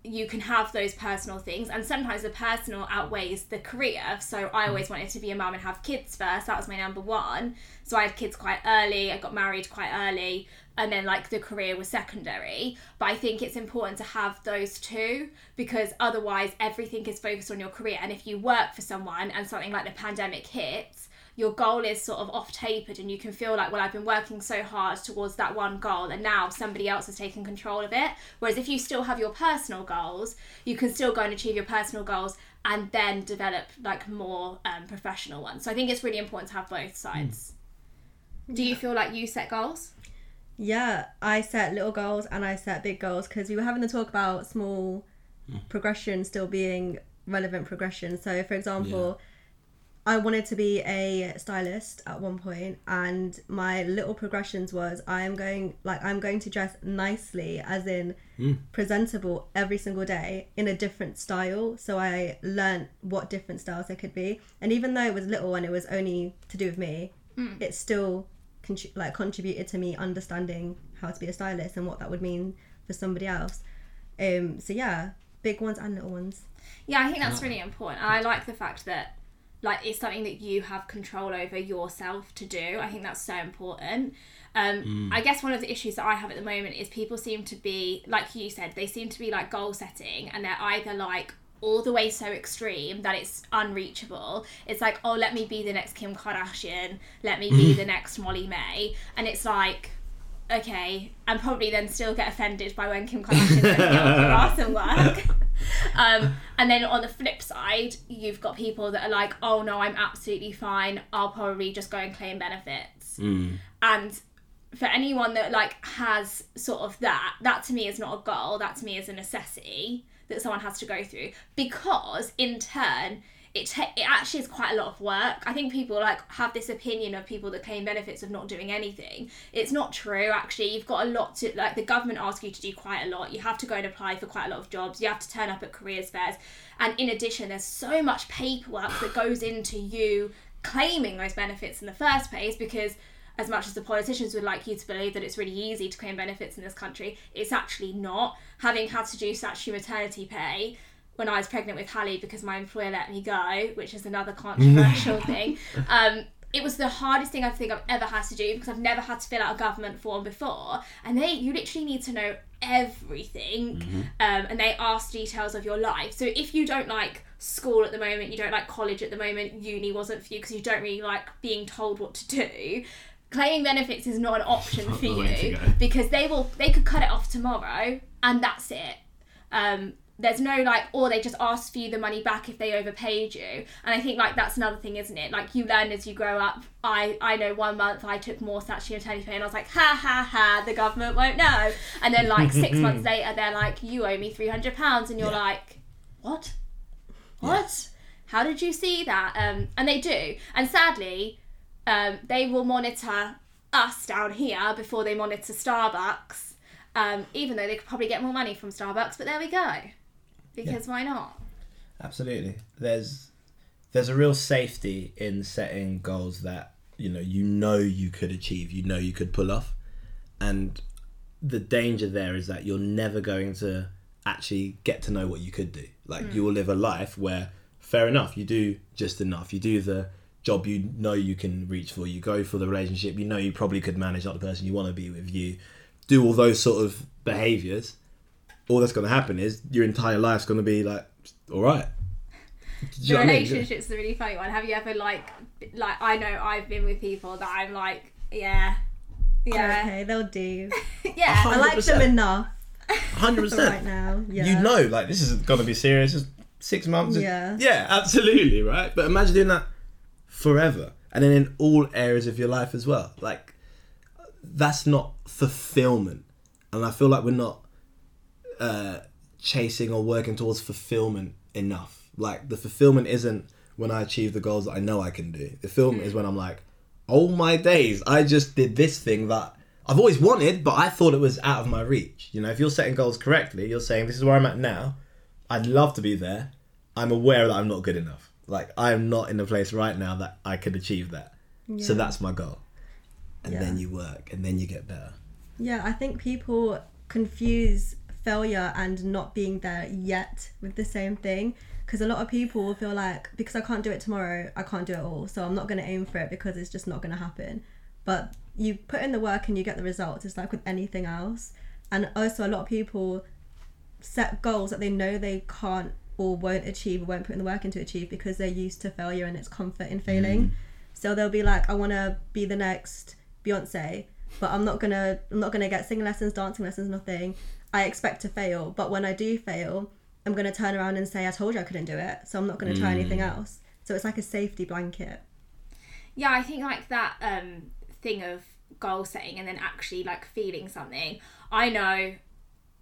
you 0.04 0.26
can 0.26 0.40
have 0.40 0.70
those 0.72 0.94
personal 0.94 1.38
things 1.38 1.70
and 1.70 1.82
sometimes 1.82 2.22
the 2.22 2.28
personal 2.28 2.86
outweighs 2.90 3.44
the 3.44 3.58
career. 3.58 4.02
So 4.20 4.50
i 4.52 4.66
mm. 4.66 4.68
always 4.68 4.90
wanted 4.90 5.08
to 5.08 5.18
be 5.18 5.30
a 5.30 5.34
mum 5.34 5.54
and 5.54 5.62
have 5.62 5.82
kids 5.82 6.14
first 6.14 6.46
that 6.46 6.56
was 6.56 6.68
my 6.68 6.76
number 6.76 7.00
one. 7.00 7.56
So 7.84 7.96
i 7.96 8.02
had 8.02 8.16
kids 8.16 8.36
quite 8.36 8.58
early 8.66 9.10
i 9.10 9.18
got 9.18 9.32
married 9.32 9.68
quite 9.70 9.90
early 9.92 10.46
and 10.76 10.92
then 10.92 11.04
like 11.04 11.30
the 11.30 11.38
career 11.38 11.76
was 11.76 11.88
secondary. 11.88 12.76
But 12.98 13.06
i 13.06 13.14
think 13.14 13.40
it's 13.40 13.56
important 13.56 13.96
to 13.98 14.04
have 14.04 14.42
those 14.44 14.78
two 14.78 15.30
because 15.56 15.94
otherwise 16.00 16.52
everything 16.60 17.06
is 17.06 17.18
focused 17.18 17.50
on 17.50 17.58
your 17.58 17.70
career 17.70 17.98
and 18.00 18.12
if 18.12 18.26
you 18.26 18.38
work 18.38 18.74
for 18.74 18.82
someone 18.82 19.30
and 19.30 19.48
something 19.48 19.72
like 19.72 19.86
the 19.86 19.92
pandemic 19.92 20.46
hits 20.46 21.08
your 21.36 21.52
goal 21.52 21.80
is 21.80 22.00
sort 22.00 22.20
of 22.20 22.30
off 22.30 22.52
tapered 22.52 22.98
and 22.98 23.10
you 23.10 23.18
can 23.18 23.32
feel 23.32 23.56
like 23.56 23.72
well 23.72 23.80
I've 23.80 23.92
been 23.92 24.04
working 24.04 24.40
so 24.40 24.62
hard 24.62 24.98
towards 24.98 25.36
that 25.36 25.54
one 25.54 25.78
goal 25.78 26.06
and 26.06 26.22
now 26.22 26.48
somebody 26.48 26.88
else 26.88 27.06
has 27.06 27.16
taken 27.16 27.44
control 27.44 27.80
of 27.80 27.92
it. 27.92 28.12
Whereas 28.38 28.56
if 28.56 28.68
you 28.68 28.78
still 28.78 29.02
have 29.02 29.18
your 29.18 29.30
personal 29.30 29.82
goals 29.82 30.36
you 30.64 30.76
can 30.76 30.92
still 30.94 31.12
go 31.12 31.22
and 31.22 31.32
achieve 31.32 31.56
your 31.56 31.64
personal 31.64 32.04
goals 32.04 32.36
and 32.64 32.90
then 32.92 33.24
develop 33.24 33.66
like 33.82 34.08
more 34.08 34.58
um, 34.64 34.86
professional 34.86 35.42
ones. 35.42 35.64
So 35.64 35.70
I 35.70 35.74
think 35.74 35.90
it's 35.90 36.02
really 36.02 36.18
important 36.18 36.50
to 36.50 36.56
have 36.56 36.68
both 36.70 36.96
sides. 36.96 37.52
Do 38.52 38.62
you 38.62 38.74
feel 38.74 38.94
like 38.94 39.14
you 39.14 39.26
set 39.26 39.48
goals? 39.48 39.92
Yeah, 40.56 41.06
I 41.20 41.40
set 41.40 41.74
little 41.74 41.92
goals 41.92 42.26
and 42.26 42.44
I 42.44 42.56
set 42.56 42.82
big 42.82 43.00
goals 43.00 43.26
because 43.26 43.48
we 43.48 43.56
were 43.56 43.62
having 43.62 43.82
to 43.82 43.88
talk 43.88 44.08
about 44.08 44.46
small 44.46 45.04
progression 45.68 46.24
still 46.24 46.46
being 46.46 46.98
relevant 47.26 47.66
progression. 47.66 48.20
So, 48.20 48.42
for 48.44 48.54
example, 48.54 49.20
I 50.06 50.18
wanted 50.18 50.44
to 50.46 50.56
be 50.56 50.80
a 50.80 51.32
stylist 51.38 52.02
at 52.06 52.20
one 52.20 52.38
point, 52.38 52.78
and 52.86 53.38
my 53.48 53.84
little 53.84 54.12
progressions 54.14 54.72
was 54.72 55.00
I 55.06 55.22
am 55.22 55.34
going 55.34 55.74
like 55.82 56.04
I'm 56.04 56.20
going 56.20 56.40
to 56.40 56.50
dress 56.50 56.76
nicely, 56.82 57.60
as 57.60 57.86
in 57.86 58.14
presentable 58.72 59.48
every 59.54 59.78
single 59.78 60.04
day 60.04 60.48
in 60.56 60.68
a 60.68 60.74
different 60.74 61.16
style. 61.18 61.76
So 61.78 61.98
I 61.98 62.38
learned 62.42 62.88
what 63.00 63.30
different 63.30 63.60
styles 63.62 63.86
there 63.86 63.96
could 63.96 64.14
be, 64.14 64.40
and 64.60 64.72
even 64.72 64.92
though 64.94 65.04
it 65.06 65.14
was 65.14 65.26
little 65.26 65.54
and 65.54 65.64
it 65.64 65.70
was 65.70 65.86
only 65.86 66.34
to 66.48 66.56
do 66.56 66.66
with 66.66 66.78
me, 66.78 67.12
it 67.60 67.74
still 67.74 68.26
contri- 68.62 68.94
like 68.96 69.14
contributed 69.14 69.66
to 69.68 69.78
me 69.78 69.96
understanding 69.96 70.76
how 71.00 71.10
to 71.10 71.18
be 71.18 71.26
a 71.26 71.32
stylist 71.32 71.76
and 71.76 71.86
what 71.86 71.98
that 71.98 72.10
would 72.10 72.22
mean 72.22 72.54
for 72.86 72.92
somebody 72.92 73.26
else. 73.26 73.62
Um, 74.20 74.60
so 74.60 74.72
yeah, 74.74 75.10
big 75.42 75.60
ones 75.60 75.78
and 75.78 75.94
little 75.94 76.10
ones. 76.10 76.42
Yeah, 76.86 77.06
I 77.06 77.10
think 77.10 77.22
that's 77.22 77.42
really 77.42 77.58
important. 77.60 78.02
And 78.02 78.10
I 78.10 78.20
like 78.20 78.46
the 78.46 78.52
fact 78.52 78.84
that 78.84 79.16
like 79.64 79.84
it's 79.84 79.98
something 79.98 80.22
that 80.24 80.40
you 80.40 80.62
have 80.62 80.86
control 80.86 81.34
over 81.34 81.56
yourself 81.56 82.34
to 82.36 82.44
do. 82.44 82.78
I 82.80 82.88
think 82.88 83.02
that's 83.02 83.22
so 83.22 83.34
important. 83.34 84.14
Um, 84.54 85.10
I 85.12 85.20
guess 85.20 85.42
one 85.42 85.52
of 85.52 85.60
the 85.60 85.72
issues 85.72 85.96
that 85.96 86.04
I 86.04 86.14
have 86.14 86.30
at 86.30 86.36
the 86.36 86.44
moment 86.44 86.76
is 86.76 86.88
people 86.88 87.18
seem 87.18 87.42
to 87.44 87.56
be 87.56 88.04
like 88.06 88.34
you 88.34 88.50
said, 88.50 88.72
they 88.76 88.86
seem 88.86 89.08
to 89.08 89.18
be 89.18 89.30
like 89.30 89.50
goal 89.50 89.72
setting 89.72 90.28
and 90.28 90.44
they're 90.44 90.56
either 90.60 90.94
like 90.94 91.34
all 91.60 91.82
the 91.82 91.92
way 91.92 92.10
so 92.10 92.26
extreme 92.26 93.02
that 93.02 93.16
it's 93.16 93.42
unreachable. 93.52 94.44
It's 94.66 94.82
like, 94.82 95.00
oh, 95.02 95.14
let 95.14 95.32
me 95.32 95.46
be 95.46 95.62
the 95.64 95.72
next 95.72 95.94
Kim 95.94 96.14
Kardashian, 96.14 96.98
let 97.22 97.40
me 97.40 97.48
be 97.48 97.72
the 97.72 97.86
next 97.86 98.18
Molly-Mae, 98.18 98.94
and 99.16 99.26
it's 99.26 99.46
like, 99.46 99.90
okay, 100.50 101.10
and 101.26 101.40
probably 101.40 101.70
then 101.70 101.88
still 101.88 102.14
get 102.14 102.28
offended 102.28 102.76
by 102.76 102.88
when 102.88 103.06
Kim 103.06 103.24
Kardashian 103.24 103.62
doesn't 103.62 103.78
get 103.78 103.94
off 103.94 104.18
her 104.18 104.24
ass 104.24 104.58
and 104.58 104.74
work. 104.74 105.36
um, 105.94 106.36
and 106.58 106.70
then 106.70 106.84
on 106.84 107.00
the 107.00 107.08
flip 107.08 107.42
side, 107.42 107.96
you've 108.08 108.40
got 108.40 108.56
people 108.56 108.90
that 108.92 109.06
are 109.06 109.10
like, 109.10 109.34
oh 109.42 109.62
no, 109.62 109.78
I'm 109.78 109.96
absolutely 109.96 110.52
fine. 110.52 111.00
I'll 111.12 111.30
probably 111.30 111.72
just 111.72 111.90
go 111.90 111.98
and 111.98 112.14
claim 112.14 112.38
benefits. 112.38 113.18
And 113.82 114.20
for 114.74 114.86
anyone 114.86 115.34
that 115.34 115.52
like 115.52 115.84
has 115.84 116.44
sort 116.56 116.80
of 116.80 116.98
that, 117.00 117.34
that 117.42 117.64
to 117.64 117.72
me 117.72 117.86
is 117.86 117.98
not 117.98 118.20
a 118.20 118.22
goal. 118.22 118.58
That 118.58 118.76
to 118.76 118.84
me 118.84 118.98
is 118.98 119.08
a 119.08 119.12
necessity 119.12 120.04
that 120.28 120.42
someone 120.42 120.60
has 120.60 120.78
to 120.78 120.86
go 120.86 121.04
through 121.04 121.30
because 121.54 122.32
in 122.38 122.58
turn 122.58 123.22
it, 123.54 123.66
ta- 123.68 123.92
it 123.96 124.02
actually 124.02 124.40
is 124.40 124.48
quite 124.48 124.72
a 124.72 124.74
lot 124.74 124.88
of 124.88 125.00
work. 125.00 125.36
I 125.46 125.52
think 125.52 125.72
people 125.72 125.96
like 125.96 126.20
have 126.32 126.52
this 126.52 126.68
opinion 126.68 127.14
of 127.14 127.24
people 127.24 127.52
that 127.52 127.62
claim 127.62 127.84
benefits 127.84 128.24
of 128.24 128.30
not 128.30 128.48
doing 128.48 128.72
anything. 128.72 129.30
It's 129.52 129.70
not 129.70 129.92
true 129.92 130.30
actually. 130.34 130.74
You've 130.74 130.86
got 130.86 131.06
a 131.06 131.10
lot 131.10 131.36
to 131.36 131.52
like 131.56 131.76
the 131.76 131.84
government 131.84 132.18
asks 132.20 132.42
you 132.42 132.50
to 132.50 132.60
do 132.60 132.72
quite 132.72 133.04
a 133.04 133.08
lot. 133.08 133.32
You 133.32 133.40
have 133.40 133.56
to 133.58 133.66
go 133.66 133.76
and 133.76 133.86
apply 133.86 134.16
for 134.16 134.26
quite 134.26 134.46
a 134.46 134.50
lot 134.50 134.58
of 134.58 134.70
jobs. 134.70 135.00
You 135.00 135.06
have 135.08 135.20
to 135.20 135.30
turn 135.30 135.50
up 135.50 135.62
at 135.62 135.72
careers 135.72 136.10
fairs. 136.10 136.34
And 136.80 136.98
in 136.98 137.10
addition 137.10 137.50
there's 137.50 137.64
so 137.64 138.02
much 138.02 138.28
paperwork 138.28 138.98
that 139.00 139.14
goes 139.14 139.42
into 139.42 139.78
you 139.78 140.32
claiming 140.64 141.16
those 141.16 141.34
benefits 141.34 141.80
in 141.80 141.86
the 141.86 141.92
first 141.92 142.30
place 142.30 142.56
because 142.56 142.96
as 143.38 143.48
much 143.48 143.66
as 143.66 143.74
the 143.74 143.80
politicians 143.80 144.34
would 144.34 144.44
like 144.44 144.66
you 144.66 144.76
to 144.76 144.86
believe 144.86 145.14
that 145.14 145.22
it's 145.22 145.38
really 145.38 145.52
easy 145.52 145.88
to 145.88 145.98
claim 145.98 146.16
benefits 146.16 146.56
in 146.56 146.64
this 146.64 146.74
country, 146.74 147.18
it's 147.34 147.52
actually 147.52 147.92
not. 147.92 148.36
Having 148.58 148.88
had 148.88 149.06
to 149.06 149.16
do 149.16 149.34
statutory 149.34 149.76
maternity 149.76 150.24
pay 150.24 150.76
when 151.16 151.28
I 151.28 151.38
was 151.38 151.46
pregnant 151.46 151.78
with 151.78 151.90
Hallie 151.90 152.18
because 152.18 152.42
my 152.42 152.56
employer 152.56 152.90
let 152.90 153.10
me 153.10 153.22
go, 153.22 153.70
which 153.74 153.94
is 153.94 154.06
another 154.06 154.32
controversial 154.46 155.20
thing. 155.20 155.58
Um, 155.88 156.24
it 156.52 156.62
was 156.62 156.76
the 156.76 156.88
hardest 156.88 157.32
thing 157.32 157.42
I 157.42 157.50
think 157.50 157.72
I've 157.72 157.82
ever 157.88 158.04
had 158.04 158.22
to 158.22 158.36
do 158.36 158.54
because 158.54 158.68
I've 158.68 158.78
never 158.78 159.00
had 159.00 159.18
to 159.20 159.28
fill 159.28 159.42
out 159.42 159.56
a 159.56 159.58
government 159.58 160.00
form 160.00 160.22
before, 160.22 160.80
and 161.04 161.18
they 161.18 161.32
you 161.32 161.52
literally 161.52 161.84
need 161.84 162.02
to 162.04 162.12
know 162.12 162.36
everything, 162.62 163.82
um, 164.20 164.46
and 164.48 164.58
they 164.58 164.74
ask 164.78 165.10
details 165.10 165.56
of 165.56 165.64
your 165.64 165.76
life. 165.76 166.12
So 166.12 166.26
if 166.26 166.54
you 166.54 166.64
don't 166.64 166.86
like 166.86 167.24
school 167.38 167.84
at 167.84 167.90
the 167.90 167.98
moment, 167.98 168.30
you 168.30 168.38
don't 168.38 168.52
like 168.52 168.68
college 168.68 169.02
at 169.02 169.10
the 169.10 169.16
moment, 169.16 169.54
uni 169.62 169.90
wasn't 169.90 170.24
for 170.24 170.32
you 170.32 170.40
because 170.40 170.54
you 170.54 170.62
don't 170.62 170.80
really 170.80 171.02
like 171.02 171.22
being 171.42 171.66
told 171.66 171.98
what 171.98 172.14
to 172.14 172.28
do. 172.28 172.84
Claiming 173.30 173.64
benefits 173.64 174.06
is 174.06 174.20
not 174.20 174.40
an 174.40 174.46
option 174.46 174.84
for 174.94 175.16
way 175.16 175.34
to 175.34 175.48
you 175.48 175.58
because 175.80 176.08
they 176.10 176.28
will 176.28 176.50
they 176.56 176.70
could 176.70 176.84
cut 176.84 177.02
it 177.02 177.10
off 177.10 177.28
tomorrow 177.28 178.00
and 178.22 178.42
that's 178.42 178.70
it. 178.70 178.96
Um, 179.50 179.94
there's 180.18 180.40
no 180.40 180.62
like, 180.62 180.84
or 180.92 181.08
they 181.08 181.20
just 181.20 181.34
ask 181.40 181.72
for 181.72 181.80
you 181.80 181.90
the 181.90 181.98
money 181.98 182.22
back 182.22 182.48
if 182.48 182.56
they 182.56 182.74
overpaid 182.74 183.34
you. 183.34 183.42
And 183.42 183.66
I 183.94 184.00
think 184.00 184.16
like 184.16 184.36
that's 184.36 184.56
another 184.56 184.76
thing, 184.76 184.96
isn't 184.96 185.16
it? 185.18 185.32
Like 185.32 185.54
you 185.56 185.64
learn 185.64 185.90
as 185.90 186.06
you 186.06 186.14
grow 186.14 186.38
up. 186.38 186.62
I 186.84 187.18
I 187.20 187.36
know 187.36 187.52
one 187.54 187.76
month 187.76 188.04
I 188.04 188.18
took 188.18 188.40
more 188.40 188.62
statutory 188.62 188.98
maternity 189.00 189.24
pay 189.26 189.34
and 189.34 189.42
I 189.42 189.46
was 189.46 189.54
like, 189.54 189.68
ha 189.68 189.98
ha 190.00 190.28
ha, 190.30 190.62
the 190.64 190.72
government 190.74 191.16
won't 191.16 191.36
know. 191.36 191.72
And 192.02 192.14
then 192.14 192.28
like 192.28 192.52
six 192.52 192.76
months 192.86 193.04
later, 193.04 193.32
they're 193.34 193.52
like, 193.52 193.82
you 193.82 194.06
owe 194.06 194.16
me 194.16 194.30
three 194.32 194.48
hundred 194.48 194.76
pounds, 194.76 195.10
and 195.10 195.18
you're 195.18 195.30
Yeah. 195.32 195.38
like, 195.38 195.78
what? 196.22 196.52
What? 197.40 197.88
How 198.26 198.42
did 198.44 198.62
you 198.62 198.72
see 198.72 199.04
that? 199.04 199.34
Um, 199.36 199.68
and 199.76 199.86
they 199.88 200.00
do. 200.00 200.36
And 200.54 200.68
sadly, 200.68 201.40
um, 201.86 202.18
they 202.26 202.46
will 202.46 202.64
monitor 202.64 203.36
us 203.72 204.06
down 204.06 204.32
here 204.32 204.74
before 204.76 205.04
they 205.04 205.14
monitor 205.14 205.52
Starbucks. 205.52 206.52
Um, 206.96 207.26
even 207.34 207.56
though 207.56 207.66
they 207.66 207.74
could 207.76 207.86
probably 207.88 208.06
get 208.08 208.22
more 208.22 208.32
money 208.32 208.54
from 208.54 208.70
Starbucks, 208.70 209.18
but 209.18 209.26
there 209.26 209.38
we 209.40 209.50
go. 209.50 209.72
Because 210.54 210.86
why 210.86 211.02
not? 211.02 211.38
Absolutely. 212.02 212.56
There's 212.78 213.30
there's 213.92 214.08
a 214.08 214.14
real 214.14 214.34
safety 214.34 215.12
in 215.16 215.44
setting 215.44 216.00
goals 216.00 216.42
that 216.42 216.74
you 216.96 217.08
know 217.08 217.20
you 217.20 217.44
know 217.44 217.78
you 217.78 218.10
could 218.10 218.30
achieve, 218.30 218.70
you 218.70 218.82
know 218.82 218.98
you 218.98 219.12
could 219.12 219.32
pull 219.32 219.50
off, 219.50 219.74
and 220.40 220.80
the 221.42 221.60
danger 221.60 222.08
there 222.08 222.34
is 222.34 222.46
that 222.46 222.64
you're 222.64 222.78
never 222.78 223.20
going 223.20 223.54
to 223.54 223.88
actually 224.26 224.78
get 224.84 225.02
to 225.02 225.10
know 225.10 225.26
what 225.26 225.40
you 225.40 225.52
could 225.52 225.72
do. 225.72 225.86
Like 226.06 226.24
hmm. 226.26 226.36
you 226.36 226.44
will 226.44 226.52
live 226.52 226.68
a 226.68 226.74
life 226.74 227.18
where, 227.18 227.50
fair 227.78 228.08
enough, 228.08 228.36
you 228.36 228.44
do 228.44 228.78
just 228.94 229.20
enough. 229.20 229.52
You 229.52 229.60
do 229.60 229.80
the 229.80 230.08
job 230.42 230.66
you 230.66 230.90
know 230.96 231.12
you 231.12 231.34
can 231.34 231.68
reach 231.68 231.92
for. 231.92 232.06
You 232.06 232.20
go 232.20 232.44
for 232.44 232.58
the 232.58 232.66
relationship 232.68 233.18
you 233.18 233.24
know 233.24 233.36
you 233.36 233.52
probably 233.52 233.80
could 233.80 233.98
manage, 233.98 234.24
not 234.24 234.34
the 234.34 234.46
person 234.46 234.66
you 234.66 234.72
want 234.72 234.88
to 234.88 234.94
be 234.94 235.10
with. 235.10 235.30
You 235.30 235.56
do 236.06 236.24
all 236.24 236.32
those 236.32 236.60
sort 236.60 236.84
of 236.84 237.06
behaviors. 237.24 237.96
All 238.68 238.80
that's 238.80 238.92
going 238.92 239.06
to 239.06 239.12
happen 239.12 239.38
is 239.38 239.62
your 239.70 239.84
entire 239.84 240.18
life's 240.18 240.46
going 240.46 240.58
to 240.58 240.64
be 240.64 240.82
like, 240.82 241.06
all 241.52 241.62
right. 241.62 241.86
The 243.00 243.14
know 243.14 243.20
what 243.20 243.22
I 243.22 243.26
mean? 243.26 243.42
relationship's 243.44 243.90
a 243.90 243.96
really 243.96 244.14
funny 244.14 244.36
one. 244.36 244.50
Have 244.50 244.64
you 244.64 244.74
ever 244.74 244.94
like, 244.94 245.28
like 245.74 245.96
I 246.00 246.16
know 246.16 246.38
I've 246.42 246.68
been 246.68 246.84
with 246.84 247.00
people 247.00 247.36
that 247.36 247.48
I'm 247.48 247.72
like, 247.72 248.12
yeah, 248.30 248.76
yeah, 249.44 249.82
oh, 249.82 249.88
Okay, 249.88 250.04
they'll 250.04 250.24
do. 250.24 250.70
yeah. 251.16 251.42
I 251.46 251.56
like 251.56 251.84
them 251.84 252.00
enough 252.00 252.48
Hundred 253.14 253.42
percent. 253.42 253.70
right 253.70 253.84
now. 253.84 254.22
Yeah. 254.28 254.44
You 254.44 254.62
know, 254.62 254.88
like 254.88 255.08
this 255.08 255.20
is 255.22 255.34
going 255.34 255.60
to 255.60 255.66
be 255.66 255.74
serious. 255.74 256.14
It's 256.14 256.26
six 256.60 256.86
months. 256.86 257.16
Yeah. 257.16 257.56
Yeah, 257.58 257.86
absolutely, 257.88 258.62
right. 258.62 258.94
But 258.94 259.06
imagine 259.06 259.34
doing 259.34 259.48
that 259.48 259.66
forever, 260.26 260.92
and 261.12 261.24
then 261.24 261.32
in 261.32 261.54
all 261.58 261.88
areas 261.94 262.26
of 262.26 262.38
your 262.38 262.48
life 262.48 262.74
as 262.74 262.86
well. 262.86 263.12
Like 263.20 263.54
that's 264.42 264.86
not 264.86 265.12
fulfillment, 265.26 266.24
and 266.72 266.84
I 266.84 266.90
feel 266.90 267.08
like 267.08 267.24
we're 267.24 267.30
not 267.30 267.63
uh, 268.60 268.98
chasing 269.40 269.92
or 269.92 270.02
working 270.02 270.36
towards 270.36 270.60
fulfillment 270.60 271.34
enough. 271.54 272.08
Like 272.16 272.48
the 272.48 272.56
fulfillment 272.56 273.06
isn't 273.08 273.46
when 273.76 273.90
I 273.90 274.02
achieve 274.02 274.32
the 274.32 274.40
goals 274.40 274.66
that 274.66 274.72
I 274.72 274.80
know 274.80 275.00
I 275.00 275.10
can 275.10 275.32
do. 275.32 275.56
The 275.60 275.68
film 275.68 276.00
is 276.00 276.14
when 276.14 276.24
I'm 276.24 276.36
like, 276.36 276.62
oh 277.08 277.28
my 277.28 277.56
days, 277.56 278.02
I 278.06 278.22
just 278.22 278.54
did 278.56 278.76
this 278.76 278.98
thing 278.98 279.28
that 279.28 279.54
I've 279.86 279.98
always 279.98 280.18
wanted, 280.18 280.64
but 280.64 280.78
I 280.78 280.88
thought 280.88 281.12
it 281.12 281.20
was 281.20 281.38
out 281.42 281.60
of 281.60 281.66
my 281.68 281.82
reach. 281.82 282.30
You 282.32 282.40
know, 282.40 282.50
if 282.50 282.58
you're 282.58 282.70
setting 282.70 282.94
goals 282.94 283.18
correctly, 283.18 283.68
you're 283.68 283.80
saying 283.80 284.06
this 284.06 284.16
is 284.16 284.24
where 284.24 284.36
I'm 284.36 284.46
at 284.46 284.56
now. 284.58 284.96
I'd 285.50 285.66
love 285.66 285.94
to 285.94 286.00
be 286.00 286.14
there. 286.14 286.52
I'm 286.96 287.10
aware 287.10 287.48
that 287.48 287.54
I'm 287.54 287.68
not 287.68 287.82
good 287.82 287.96
enough. 287.96 288.30
Like 288.46 288.70
I 288.78 288.92
am 288.92 289.08
not 289.10 289.28
in 289.30 289.38
a 289.40 289.44
place 289.46 289.72
right 289.72 289.98
now 289.98 290.14
that 290.16 290.38
I 290.44 290.56
could 290.56 290.76
achieve 290.76 291.10
that. 291.10 291.32
So 291.78 291.94
that's 291.94 292.20
my 292.20 292.32
goal. 292.32 292.58
And 293.42 293.54
Yeah. 293.54 293.60
then 293.60 293.76
you 293.78 293.90
work, 293.90 294.32
and 294.32 294.44
then 294.44 294.58
you 294.58 294.66
get 294.66 294.86
better. 294.86 295.12
Yeah, 295.58 295.82
I 295.84 295.92
think 295.92 296.18
people 296.18 296.78
confuse 297.08 297.96
failure 298.24 298.72
and 298.76 299.04
not 299.04 299.34
being 299.34 299.60
there 299.60 299.88
yet 299.92 300.50
with 300.60 300.74
the 300.74 300.84
same 300.84 301.16
thing. 301.16 301.54
Because 301.84 302.00
a 302.00 302.06
lot 302.06 302.18
of 302.18 302.28
people 302.28 302.64
will 302.64 302.74
feel 302.74 302.94
like, 302.94 303.28
because 303.36 303.54
I 303.54 303.60
can't 303.60 303.82
do 303.82 303.90
it 303.90 304.00
tomorrow, 304.00 304.50
I 304.56 304.62
can't 304.62 304.86
do 304.86 304.94
it 304.94 305.00
all. 305.00 305.28
So 305.28 305.44
I'm 305.44 305.54
not 305.54 305.68
going 305.68 305.78
to 305.78 305.84
aim 305.84 306.06
for 306.06 306.18
it 306.18 306.30
because 306.30 306.56
it's 306.56 306.70
just 306.70 306.86
not 306.86 307.02
going 307.02 307.12
to 307.12 307.18
happen. 307.18 307.62
But 308.04 308.34
you 308.56 308.76
put 308.76 309.02
in 309.02 309.12
the 309.12 309.20
work 309.20 309.48
and 309.48 309.58
you 309.58 309.64
get 309.64 309.76
the 309.76 309.82
results. 309.82 310.24
It's 310.24 310.36
like 310.36 310.50
with 310.50 310.62
anything 310.64 311.04
else. 311.04 311.52
And 311.92 312.08
also, 312.16 312.46
a 312.46 312.48
lot 312.48 312.62
of 312.62 312.66
people 312.66 313.24
set 314.00 314.42
goals 314.42 314.70
that 314.70 314.80
they 314.80 314.90
know 314.90 315.18
they 315.18 315.44
can't 315.48 315.92
or 316.16 316.36
won't 316.36 316.66
achieve 316.66 317.02
or 317.02 317.04
won't 317.06 317.24
put 317.24 317.32
in 317.32 317.38
the 317.38 317.44
work 317.44 317.64
into 317.64 317.80
achieve 317.80 318.08
because 318.08 318.36
they're 318.36 318.46
used 318.48 318.80
to 318.82 318.90
failure 318.90 319.26
and 319.26 319.36
it's 319.36 319.48
comfort 319.48 319.88
in 319.88 320.00
failing. 320.00 320.48
Mm. 320.48 320.50
So 320.94 321.14
they'll 321.14 321.28
be 321.28 321.42
like, 321.42 321.68
I 321.68 321.74
want 321.74 321.92
to 321.92 322.18
be 322.32 322.44
the 322.44 322.56
next 322.56 323.16
Beyonce, 323.44 324.06
but 324.40 324.50
I'm 324.50 324.64
not 324.64 324.80
gonna 324.80 325.18
I'm 325.30 325.40
not 325.40 325.52
gonna 325.52 325.68
get 325.68 325.86
singing 325.86 326.04
lessons, 326.04 326.32
dancing 326.32 326.64
lessons, 326.64 326.88
nothing. 326.88 327.34
I 327.74 327.86
expect 327.86 328.22
to 328.22 328.28
fail, 328.28 328.70
but 328.70 328.88
when 328.88 329.04
I 329.04 329.12
do 329.12 329.36
fail, 329.36 329.90
I'm 330.24 330.32
gonna 330.32 330.54
turn 330.54 330.76
around 330.76 330.96
and 330.96 331.08
say 331.08 331.26
I 331.26 331.32
told 331.32 331.54
you 331.54 331.60
I 331.60 331.64
couldn't 331.64 331.86
do 331.86 331.98
it, 331.98 332.20
so 332.24 332.38
I'm 332.38 332.46
not 332.46 332.58
gonna 332.58 332.76
try 332.76 332.92
anything 332.92 333.20
else. 333.20 333.58
So 333.82 333.96
it's 333.96 334.04
like 334.04 334.16
a 334.16 334.22
safety 334.22 334.64
blanket. 334.64 335.20
Yeah, 336.14 336.30
I 336.30 336.42
think 336.42 336.62
like 336.62 336.88
that 336.88 337.16
um 337.20 337.72
thing 338.00 338.22
of 338.22 338.44
goal 338.78 339.04
setting 339.04 339.40
and 339.40 339.48
then 339.48 339.58
actually 339.60 340.04
like 340.04 340.24
feeling 340.24 340.68
something. 340.68 341.18
I 341.50 341.68
know 341.68 342.14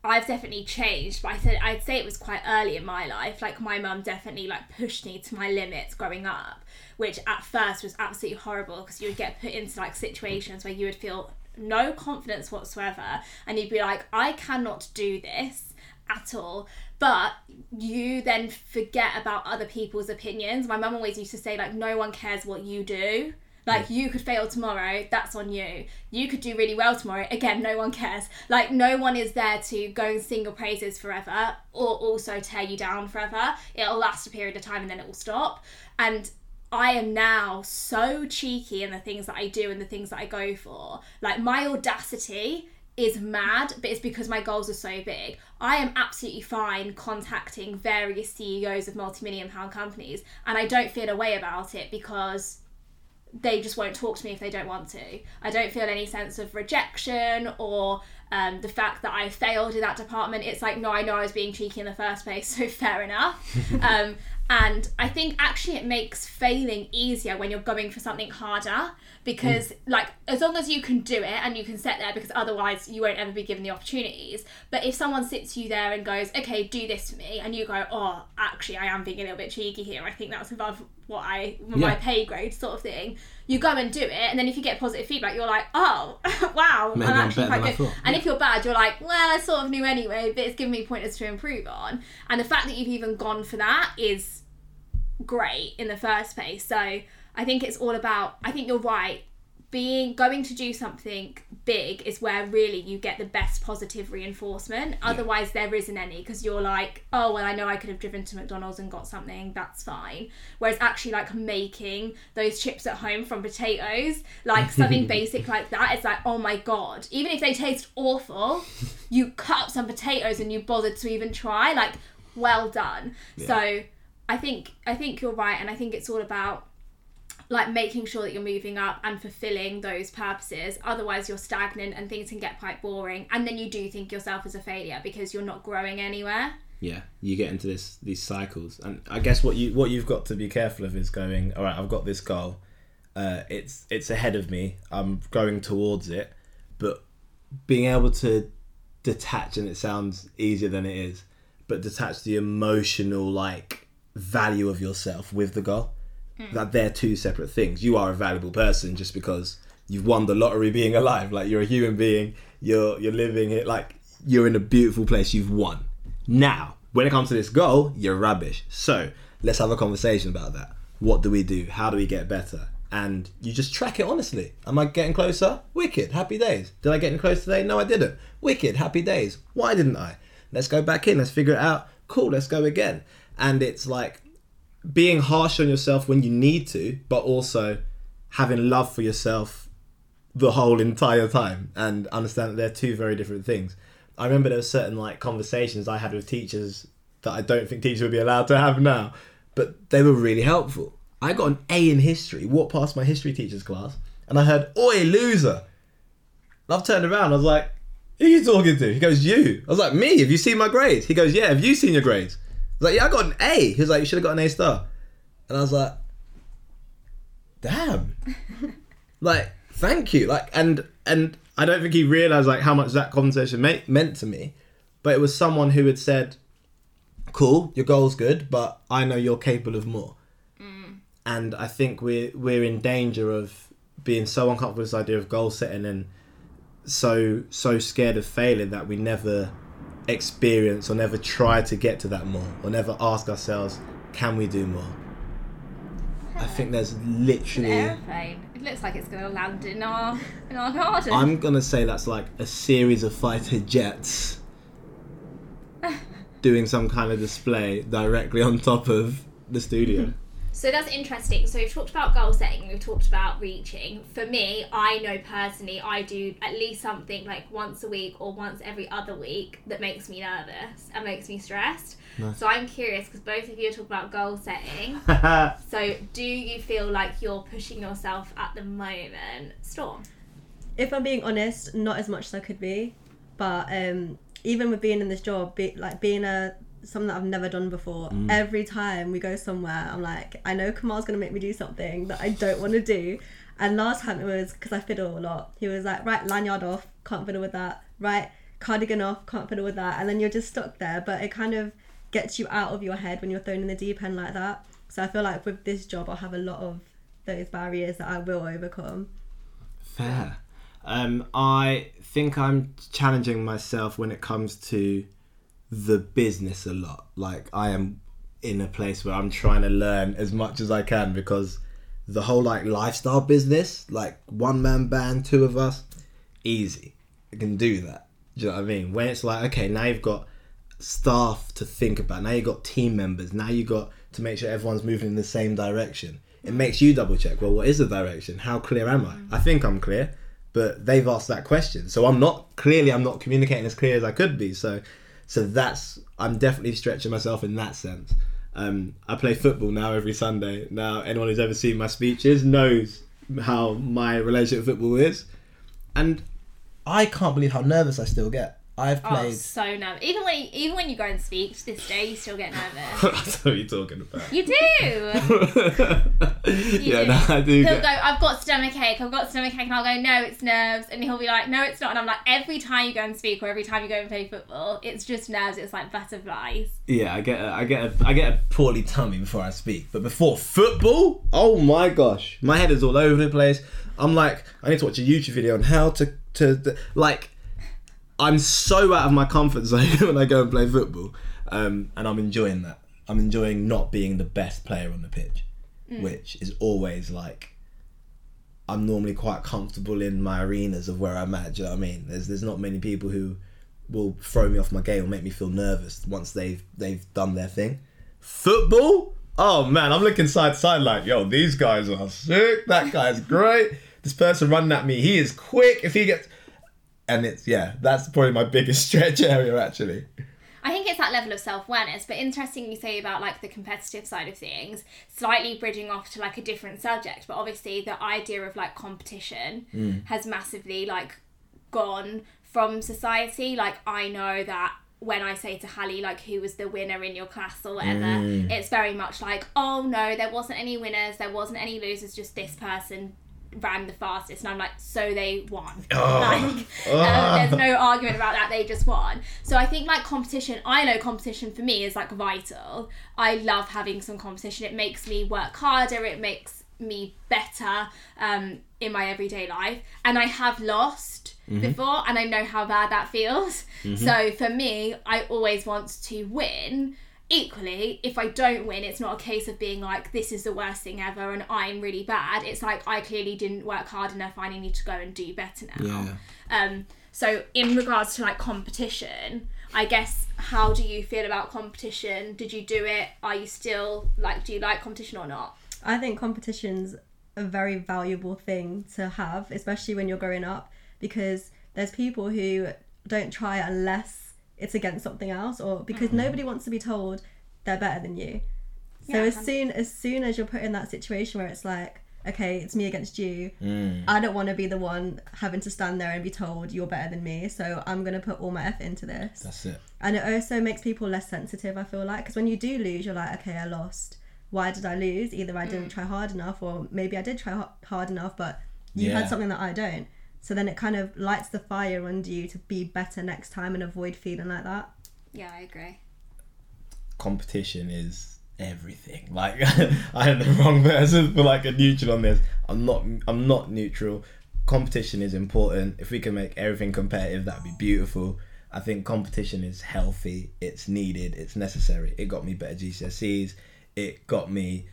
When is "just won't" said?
53.62-53.94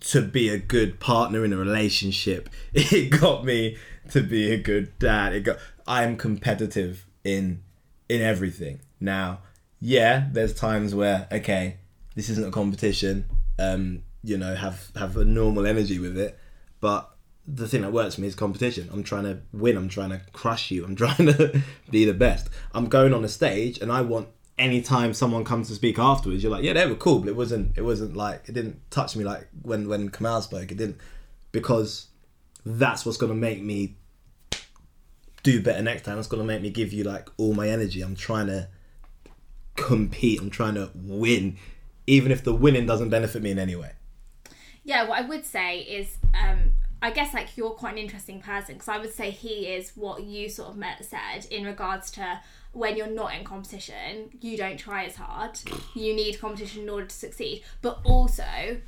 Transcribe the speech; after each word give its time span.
to 0.00 0.22
be 0.22 0.48
a 0.48 0.58
good 0.58 0.98
partner 0.98 1.44
in 1.44 1.52
a 1.52 1.56
relationship. 1.56 2.48
It 2.72 3.10
got 3.10 3.44
me 3.44 3.76
to 4.10 4.22
be 4.22 4.52
a 4.52 4.58
good 4.58 4.98
dad. 4.98 5.34
It 5.34 5.40
got 5.40 5.58
I 5.86 6.04
am 6.04 6.16
competitive 6.16 7.06
in 7.24 7.62
in 8.08 8.20
everything. 8.22 8.80
Now, 8.98 9.40
yeah, 9.80 10.28
there's 10.32 10.54
times 10.54 10.94
where 10.94 11.28
okay, 11.30 11.76
this 12.14 12.28
isn't 12.30 12.46
a 12.46 12.50
competition. 12.50 13.26
Um 13.58 14.02
you 14.22 14.36
know, 14.36 14.54
have 14.54 14.90
have 14.96 15.16
a 15.16 15.24
normal 15.24 15.66
energy 15.66 15.98
with 15.98 16.16
it. 16.18 16.38
But 16.80 17.10
the 17.46 17.68
thing 17.68 17.82
that 17.82 17.92
works 17.92 18.14
for 18.14 18.20
me 18.20 18.28
is 18.28 18.34
competition. 18.34 18.88
I'm 18.92 19.02
trying 19.02 19.24
to 19.24 19.40
win. 19.52 19.76
I'm 19.76 19.88
trying 19.88 20.10
to 20.10 20.20
crush 20.32 20.70
you. 20.70 20.84
I'm 20.84 20.96
trying 21.04 21.26
to 21.26 21.62
be 21.90 22.04
the 22.04 22.14
best. 22.14 22.48
I'm 22.72 22.86
going 22.86 23.12
on 23.12 23.24
a 23.24 23.28
stage, 23.28 23.78
and 23.78 23.90
I 23.90 24.02
want 24.02 24.28
anytime 24.60 25.14
someone 25.14 25.44
comes 25.44 25.68
to 25.68 25.74
speak 25.74 25.98
afterwards, 25.98 26.42
you're 26.42 26.52
like, 26.52 26.62
yeah, 26.62 26.74
they 26.74 26.86
were 26.86 26.94
cool, 26.94 27.20
but 27.20 27.28
it 27.28 27.36
wasn't. 27.36 27.76
It 27.76 27.82
wasn't 27.82 28.16
like 28.16 28.42
it 28.48 28.52
didn't 28.52 28.78
touch 28.90 29.16
me 29.16 29.24
like 29.24 29.48
when 29.62 29.88
when 29.88 30.10
Kamal 30.10 30.42
spoke. 30.42 30.70
It 30.70 30.76
didn't 30.76 30.98
because 31.50 32.08
that's 32.64 33.04
what's 33.04 33.18
gonna 33.18 33.34
make 33.34 33.62
me 33.62 33.96
do 35.42 35.62
better 35.62 35.82
next 35.82 36.02
time. 36.02 36.16
That's 36.16 36.28
gonna 36.28 36.44
make 36.44 36.62
me 36.62 36.70
give 36.70 36.92
you 36.92 37.02
like 37.02 37.28
all 37.38 37.54
my 37.54 37.68
energy. 37.68 38.02
I'm 38.02 38.14
trying 38.14 38.46
to 38.46 38.68
compete. 39.76 40.40
I'm 40.40 40.50
trying 40.50 40.74
to 40.74 40.90
win, 40.94 41.56
even 42.06 42.30
if 42.30 42.44
the 42.44 42.54
winning 42.54 42.86
doesn't 42.86 43.08
benefit 43.08 43.42
me 43.42 43.50
in 43.50 43.58
any 43.58 43.74
way. 43.74 43.92
Yeah, 44.84 45.08
what 45.08 45.18
I 45.18 45.22
would 45.22 45.44
say 45.44 45.80
is, 45.80 46.16
um, 46.34 46.72
I 47.02 47.10
guess 47.10 47.32
like 47.32 47.56
you're 47.56 47.70
quite 47.70 47.92
an 47.92 47.98
interesting 47.98 48.40
person 48.40 48.74
because 48.74 48.88
I 48.88 48.98
would 48.98 49.12
say 49.12 49.30
he 49.30 49.66
is 49.66 49.92
what 49.94 50.22
you 50.22 50.48
sort 50.48 50.70
of 50.70 50.76
met, 50.76 51.04
said 51.04 51.46
in 51.50 51.64
regards 51.64 52.10
to 52.12 52.40
when 52.72 52.96
you're 52.96 53.06
not 53.06 53.34
in 53.34 53.44
competition, 53.44 54.30
you 54.40 54.56
don't 54.56 54.78
try 54.78 55.04
as 55.04 55.16
hard. 55.16 55.58
You 55.94 56.14
need 56.14 56.38
competition 56.38 56.82
in 56.82 56.88
order 56.88 57.06
to 57.06 57.14
succeed, 57.14 57.62
but 57.82 58.00
also 58.04 58.80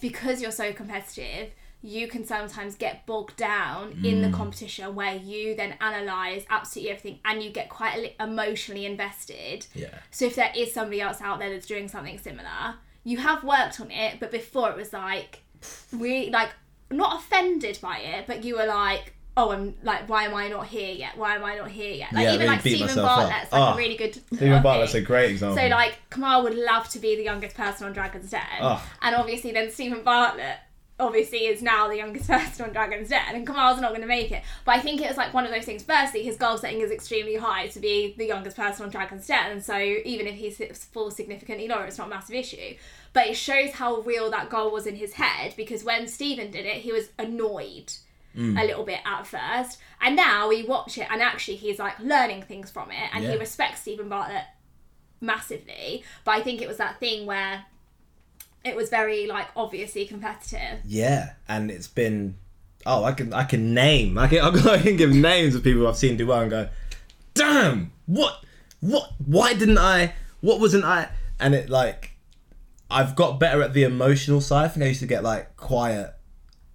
because 0.00 0.40
you're 0.40 0.50
so 0.50 0.72
competitive. 0.72 1.50
You 1.80 2.08
can 2.08 2.24
sometimes 2.24 2.74
get 2.74 3.06
bogged 3.06 3.36
down 3.36 4.00
in 4.02 4.20
the 4.20 4.28
mm. 4.28 4.34
competition 4.34 4.96
where 4.96 5.14
you 5.14 5.54
then 5.54 5.76
analyze 5.80 6.44
absolutely 6.50 6.90
everything 6.90 7.20
and 7.24 7.40
you 7.40 7.50
get 7.50 7.68
quite 7.68 8.16
emotionally 8.18 8.84
invested. 8.84 9.66
Yeah. 9.74 9.94
So 10.10 10.24
if 10.24 10.34
there 10.34 10.50
is 10.56 10.74
somebody 10.74 11.00
else 11.00 11.20
out 11.20 11.38
there 11.38 11.50
that's 11.50 11.66
doing 11.66 11.86
something 11.86 12.18
similar, 12.18 12.74
you 13.04 13.18
have 13.18 13.44
worked 13.44 13.80
on 13.80 13.92
it, 13.92 14.18
but 14.18 14.32
before 14.32 14.70
it 14.70 14.76
was 14.76 14.92
like 14.92 15.44
we 15.96 16.30
like 16.30 16.50
not 16.90 17.20
offended 17.20 17.78
by 17.82 17.98
it, 17.98 18.26
but 18.26 18.44
you 18.44 18.56
were 18.56 18.66
like, 18.66 19.12
oh, 19.36 19.50
I'm 19.50 19.74
like, 19.84 20.08
why 20.08 20.24
am 20.24 20.34
I 20.34 20.48
not 20.48 20.66
here 20.66 20.92
yet? 20.92 21.16
Why 21.16 21.36
am 21.36 21.44
I 21.44 21.54
not 21.56 21.70
here 21.70 21.92
yet? 21.92 22.12
Like 22.12 22.24
Yeah, 22.24 22.34
even 22.34 22.40
really 22.40 22.50
like 22.52 22.60
Stephen 22.60 22.86
myself 22.88 23.08
up. 23.08 23.16
Bartlett's 23.18 23.52
like 23.52 23.60
Oh, 23.60 23.64
a 23.64 23.66
ah. 23.68 23.76
really 23.76 23.96
good. 23.96 24.14
Stephen 24.34 24.62
Bartlett's 24.62 24.94
a 24.94 25.00
great 25.00 25.30
example. 25.30 25.56
So 25.58 25.68
like 25.68 25.98
Kamal 26.10 26.42
would 26.42 26.56
love 26.56 26.88
to 26.90 26.98
be 26.98 27.14
the 27.16 27.22
youngest 27.22 27.56
person 27.56 27.86
on 27.86 27.92
Dragon's 27.92 28.30
Den, 28.30 28.40
Oh. 28.60 28.82
and 29.02 29.14
obviously 29.14 29.52
then 29.52 29.70
Stephen 29.70 30.02
Bartlett 30.02 30.56
obviously 31.00 31.46
is 31.46 31.62
now 31.62 31.88
the 31.88 31.96
youngest 31.96 32.28
person 32.30 32.66
on 32.66 32.72
Dragon's 32.72 33.08
Den, 33.08 33.34
and 33.34 33.46
Kamal's 33.46 33.80
not 33.80 33.90
going 33.90 34.02
to 34.02 34.06
make 34.06 34.32
it. 34.32 34.42
But 34.64 34.76
I 34.76 34.80
think 34.80 35.00
it 35.00 35.08
was 35.08 35.16
like 35.16 35.32
one 35.32 35.44
of 35.44 35.52
those 35.52 35.64
things. 35.64 35.82
Firstly, 35.82 36.22
his 36.22 36.36
goal 36.36 36.58
setting 36.58 36.80
is 36.80 36.90
extremely 36.90 37.36
high 37.36 37.68
to 37.68 37.80
be 37.80 38.14
the 38.16 38.26
youngest 38.26 38.56
person 38.56 38.84
on 38.84 38.90
Dragon's 38.90 39.26
Den, 39.26 39.52
and 39.52 39.64
so 39.64 39.78
even 39.78 40.26
if 40.26 40.34
he 40.34 40.50
falls 40.50 41.16
significantly 41.16 41.68
lower, 41.68 41.84
it's 41.84 41.98
not 41.98 42.08
a 42.08 42.10
massive 42.10 42.34
issue. 42.34 42.74
But 43.12 43.28
it 43.28 43.36
shows 43.36 43.72
how 43.72 44.00
real 44.00 44.30
that 44.30 44.50
goal 44.50 44.70
was 44.70 44.86
in 44.86 44.96
his 44.96 45.14
head 45.14 45.54
because 45.56 45.82
when 45.82 46.06
Stephen 46.06 46.50
did 46.50 46.66
it, 46.66 46.82
he 46.82 46.92
was 46.92 47.08
annoyed 47.18 47.92
mm. 48.36 48.60
a 48.60 48.66
little 48.66 48.84
bit 48.84 49.00
at 49.04 49.26
first, 49.26 49.78
and 50.00 50.16
now 50.16 50.48
we 50.48 50.64
watch 50.64 50.98
it, 50.98 51.06
and 51.10 51.22
actually 51.22 51.56
he's 51.56 51.78
like 51.78 51.98
learning 52.00 52.42
things 52.42 52.70
from 52.70 52.90
it, 52.90 53.10
and 53.12 53.24
he 53.24 53.36
respects 53.36 53.80
Stephen 53.80 54.08
Bartlett 54.08 54.44
massively. 55.20 56.04
But 56.24 56.32
I 56.32 56.42
think 56.42 56.62
it 56.62 56.68
was 56.68 56.76
that 56.76 57.00
thing 57.00 57.26
where 57.26 57.64
it 58.68 58.76
was 58.76 58.90
very 58.90 59.26
like 59.26 59.48
obviously 59.56 60.06
competitive. 60.06 60.80
Yeah, 60.84 61.32
and 61.48 61.70
it's 61.70 61.88
been 61.88 62.36
oh, 62.86 63.04
I 63.04 63.12
can 63.12 63.32
I 63.32 63.44
can 63.44 63.74
name 63.74 64.18
I 64.18 64.28
can 64.28 64.40
I 64.40 64.78
can 64.78 64.96
give 64.96 65.10
names 65.10 65.54
of 65.54 65.62
people 65.62 65.86
I've 65.86 65.96
seen 65.96 66.16
do 66.16 66.26
well 66.26 66.40
and 66.40 66.50
go, 66.50 66.68
damn, 67.34 67.92
what 68.06 68.44
what 68.80 69.12
why 69.24 69.54
didn't 69.54 69.78
I 69.78 70.14
what 70.40 70.60
wasn't 70.60 70.84
I 70.84 71.08
and 71.40 71.54
it 71.54 71.68
like 71.68 72.12
I've 72.90 73.14
got 73.14 73.38
better 73.38 73.62
at 73.62 73.74
the 73.74 73.82
emotional 73.82 74.40
side. 74.40 74.64
I 74.64 74.68
think 74.68 74.84
I 74.84 74.88
used 74.88 75.00
to 75.00 75.06
get 75.06 75.22
like 75.22 75.56
quiet 75.56 76.14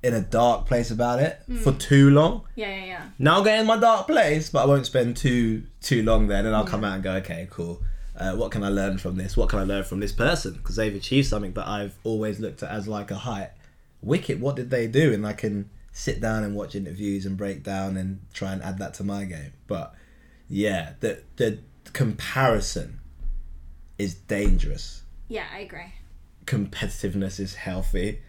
in 0.03 0.13
a 0.13 0.21
dark 0.21 0.67
place 0.67 0.91
about 0.91 1.19
it 1.19 1.39
mm. 1.49 1.57
for 1.59 1.71
too 1.71 2.09
long. 2.09 2.43
Yeah, 2.55 2.69
yeah, 2.69 2.85
yeah. 2.85 3.05
Now 3.17 3.35
I'll 3.35 3.43
get 3.43 3.59
in 3.59 3.65
my 3.65 3.77
dark 3.77 4.07
place, 4.07 4.49
but 4.49 4.63
I 4.63 4.65
won't 4.65 4.85
spend 4.85 5.17
too 5.17 5.63
too 5.81 6.03
long 6.03 6.27
there. 6.27 6.43
Then 6.43 6.53
I'll 6.53 6.65
come 6.65 6.83
out 6.83 6.95
and 6.95 7.03
go, 7.03 7.13
okay, 7.15 7.47
cool. 7.49 7.81
Uh, 8.15 8.35
what 8.35 8.51
can 8.51 8.63
I 8.63 8.69
learn 8.69 8.97
from 8.99 9.15
this? 9.17 9.35
What 9.35 9.49
can 9.49 9.59
I 9.59 9.63
learn 9.63 9.83
from 9.83 9.99
this 9.99 10.11
person? 10.11 10.53
Because 10.53 10.75
they've 10.75 10.95
achieved 10.95 11.27
something 11.27 11.53
that 11.53 11.67
I've 11.67 11.95
always 12.03 12.39
looked 12.39 12.61
at 12.63 12.69
as 12.69 12.87
like 12.87 13.09
a 13.11 13.15
height. 13.15 13.49
Wicked, 14.01 14.39
what 14.39 14.55
did 14.55 14.69
they 14.69 14.85
do? 14.87 15.13
And 15.13 15.25
I 15.25 15.33
can 15.33 15.69
sit 15.91 16.19
down 16.21 16.43
and 16.43 16.55
watch 16.55 16.75
interviews 16.75 17.25
and 17.25 17.37
break 17.37 17.63
down 17.63 17.97
and 17.97 18.19
try 18.33 18.51
and 18.53 18.61
add 18.61 18.77
that 18.79 18.93
to 18.95 19.03
my 19.03 19.25
game. 19.25 19.53
But 19.67 19.95
yeah, 20.49 20.93
the 20.99 21.23
the 21.37 21.59
comparison 21.93 22.99
is 23.97 24.13
dangerous. 24.15 25.03
Yeah, 25.27 25.45
I 25.53 25.59
agree. 25.59 25.93
Competitiveness 26.45 27.39
is 27.39 27.55
healthy, 27.55 28.21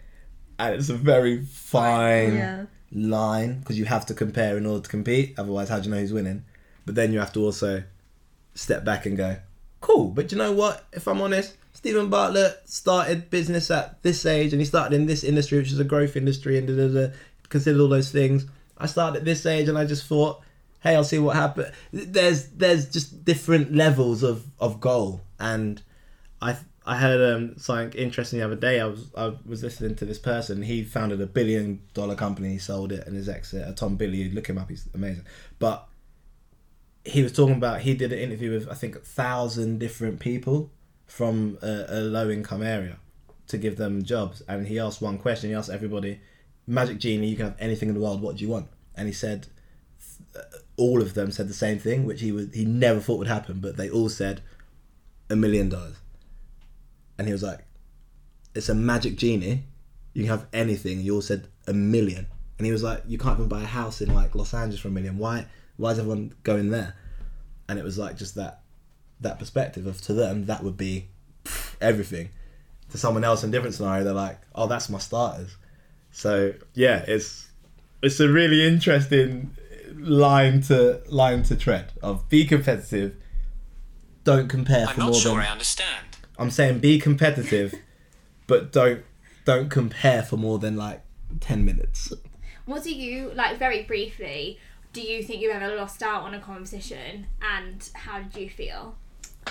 and 0.57 0.73
it's 0.75 0.89
a 0.89 0.95
very 0.95 1.41
fine 1.41 2.35
Yeah. 2.35 2.65
line 2.91 3.59
because 3.59 3.77
you 3.77 3.85
have 3.85 4.05
to 4.07 4.13
compare 4.13 4.57
in 4.57 4.65
order 4.65 4.81
to 4.83 4.89
compete. 4.89 5.35
Otherwise, 5.37 5.69
how 5.69 5.79
do 5.79 5.85
you 5.89 5.93
know 5.93 5.99
who's 6.01 6.13
winning? 6.13 6.43
But 6.85 6.95
then 6.95 7.11
you 7.13 7.19
have 7.19 7.33
to 7.33 7.41
also 7.41 7.83
step 8.53 8.85
back 8.85 9.05
and 9.05 9.17
go, 9.17 9.37
cool. 9.85 10.09
But 10.09 10.31
you 10.31 10.37
know 10.37 10.51
what? 10.51 10.85
If 10.91 11.07
I'm 11.07 11.21
honest, 11.21 11.55
Stephen 11.73 12.09
Bartlett 12.09 12.61
started 12.65 13.29
business 13.29 13.69
at 13.69 14.01
this 14.01 14.25
age 14.25 14.51
and 14.51 14.59
he 14.59 14.65
started 14.65 14.95
in 14.95 15.05
this 15.05 15.23
industry, 15.23 15.59
which 15.59 15.71
is 15.71 15.79
a 15.79 15.83
growth 15.83 16.15
industry, 16.15 16.57
and 16.57 16.67
da, 16.67 16.75
da, 16.75 16.87
da, 16.87 17.13
considered 17.49 17.79
all 17.79 17.87
those 17.87 18.11
things. 18.11 18.47
I 18.77 18.87
started 18.87 19.19
at 19.19 19.25
this 19.25 19.45
age 19.45 19.69
and 19.69 19.77
I 19.77 19.85
just 19.85 20.07
thought, 20.07 20.41
hey, 20.81 20.95
I'll 20.95 21.03
see 21.03 21.19
what 21.19 21.35
happens. 21.35 21.67
There's 21.93 22.47
there's 22.47 22.89
just 22.89 23.23
different 23.23 23.75
levels 23.75 24.23
of, 24.23 24.45
of 24.59 24.79
goal, 24.79 25.21
and 25.39 25.81
I 26.41 26.57
I 26.85 26.97
heard 26.97 27.35
um, 27.35 27.57
something 27.57 27.99
interesting 27.99 28.39
the 28.39 28.45
other 28.45 28.55
day. 28.55 28.79
I 28.79 28.85
was 28.85 29.11
I 29.15 29.33
was 29.45 29.61
listening 29.61 29.95
to 29.95 30.05
this 30.05 30.19
person. 30.19 30.63
He 30.63 30.83
founded 30.83 31.21
a 31.21 31.27
billion 31.27 31.81
dollar 31.93 32.15
company. 32.15 32.49
He 32.49 32.57
sold 32.59 32.91
it, 32.91 33.05
and 33.05 33.15
his 33.15 33.29
exit. 33.29 33.67
Uh, 33.67 33.73
Tom 33.73 33.97
Bilyeu, 33.97 34.33
look 34.33 34.47
him 34.47 34.57
up. 34.57 34.69
He's 34.69 34.89
amazing. 34.95 35.25
But 35.59 35.87
he 37.05 37.21
was 37.21 37.31
talking 37.31 37.55
about 37.55 37.81
he 37.81 37.93
did 37.93 38.11
an 38.11 38.19
interview 38.19 38.51
with 38.51 38.67
I 38.69 38.73
think 38.73 38.95
a 38.95 38.99
thousand 38.99 39.79
different 39.79 40.19
people 40.19 40.71
from 41.05 41.57
a, 41.61 41.85
a 41.87 42.01
low 42.01 42.29
income 42.29 42.63
area 42.63 42.97
to 43.47 43.57
give 43.59 43.77
them 43.77 44.03
jobs, 44.03 44.41
and 44.47 44.67
he 44.67 44.79
asked 44.79 45.01
one 45.01 45.19
question. 45.19 45.51
He 45.51 45.55
asked 45.55 45.69
everybody, 45.69 46.19
"Magic 46.65 46.97
genie, 46.97 47.27
you 47.27 47.35
can 47.35 47.45
have 47.45 47.57
anything 47.59 47.89
in 47.89 47.95
the 47.95 48.01
world. 48.01 48.21
What 48.21 48.37
do 48.37 48.43
you 48.43 48.49
want?" 48.49 48.67
And 48.95 49.07
he 49.07 49.13
said, 49.13 49.47
uh, 50.35 50.41
all 50.77 51.01
of 51.01 51.13
them 51.13 51.31
said 51.31 51.47
the 51.47 51.53
same 51.53 51.77
thing, 51.77 52.05
which 52.05 52.21
he 52.21 52.31
was 52.31 52.53
he 52.53 52.65
never 52.65 52.99
thought 52.99 53.19
would 53.19 53.27
happen, 53.27 53.59
but 53.59 53.77
they 53.77 53.89
all 53.89 54.09
said 54.09 54.41
a 55.29 55.35
million 55.35 55.69
dollars. 55.69 55.97
And 57.17 57.27
he 57.27 57.33
was 57.33 57.43
like, 57.43 57.65
"It's 58.55 58.69
a 58.69 58.75
magic 58.75 59.15
genie. 59.15 59.63
You 60.13 60.23
can 60.23 60.29
have 60.29 60.47
anything." 60.51 61.01
You 61.01 61.15
all 61.15 61.21
said 61.21 61.47
a 61.67 61.73
million, 61.73 62.25
and 62.57 62.65
he 62.65 62.71
was 62.71 62.81
like, 62.81 63.03
"You 63.07 63.19
can't 63.19 63.37
even 63.37 63.47
buy 63.47 63.61
a 63.61 63.67
house 63.67 64.01
in 64.01 64.11
like 64.11 64.33
Los 64.33 64.55
Angeles 64.55 64.79
for 64.79 64.87
a 64.87 64.91
million. 64.91 65.19
Why? 65.19 65.45
Why 65.77 65.91
is 65.91 65.99
everyone 65.99 66.33
going 66.43 66.69
there?" 66.69 66.95
And 67.67 67.79
it 67.79 67.85
was 67.85 67.97
like 67.97 68.17
just 68.17 68.35
that 68.35 68.61
that 69.21 69.39
perspective 69.39 69.87
of 69.87 70.01
to 70.01 70.13
them 70.13 70.45
that 70.45 70.63
would 70.63 70.77
be 70.77 71.07
everything. 71.81 72.29
To 72.91 72.97
someone 72.97 73.23
else 73.23 73.43
in 73.43 73.49
a 73.49 73.51
different 73.51 73.75
scenario, 73.75 74.03
they're 74.03 74.13
like, 74.13 74.39
"Oh, 74.53 74.67
that's 74.67 74.89
my 74.89 74.99
starters." 74.99 75.55
So 76.11 76.53
yeah, 76.73 77.03
it's 77.07 77.47
it's 78.01 78.19
a 78.19 78.29
really 78.29 78.65
interesting 78.65 79.55
line 79.95 80.61
to 80.61 81.01
line 81.07 81.43
to 81.43 81.55
tread 81.55 81.91
of 82.01 82.27
be 82.29 82.45
competitive. 82.45 83.15
Don't 84.23 84.47
compare 84.47 84.87
for 84.87 84.87
more. 84.87 84.89
I'm 84.89 84.95
for 84.95 84.99
not 84.99 85.11
more 85.11 85.21
sure 85.21 85.31
than 85.33 85.41
I 85.41 85.51
understand. 85.51 86.05
I'm 86.37 86.51
saying 86.51 86.79
be 86.79 86.99
competitive, 86.99 87.73
but 88.47 88.71
don't 88.71 89.03
don't 89.45 89.69
compare 89.69 90.23
for 90.23 90.37
more 90.37 90.59
than 90.59 90.75
like 90.75 91.01
ten 91.39 91.65
minutes. 91.65 92.13
What 92.65 92.83
do 92.83 92.93
you 92.93 93.31
like? 93.33 93.57
Very 93.59 93.83
briefly, 93.83 94.59
do 94.95 95.01
you 95.01 95.21
think 95.21 95.41
you've 95.41 95.53
ever 95.53 95.75
lost 95.75 96.01
out 96.01 96.23
on 96.23 96.33
a 96.33 96.39
competition, 96.39 97.27
and 97.41 97.89
how 97.93 98.21
did 98.21 98.41
you 98.41 98.49
feel? 98.49 98.95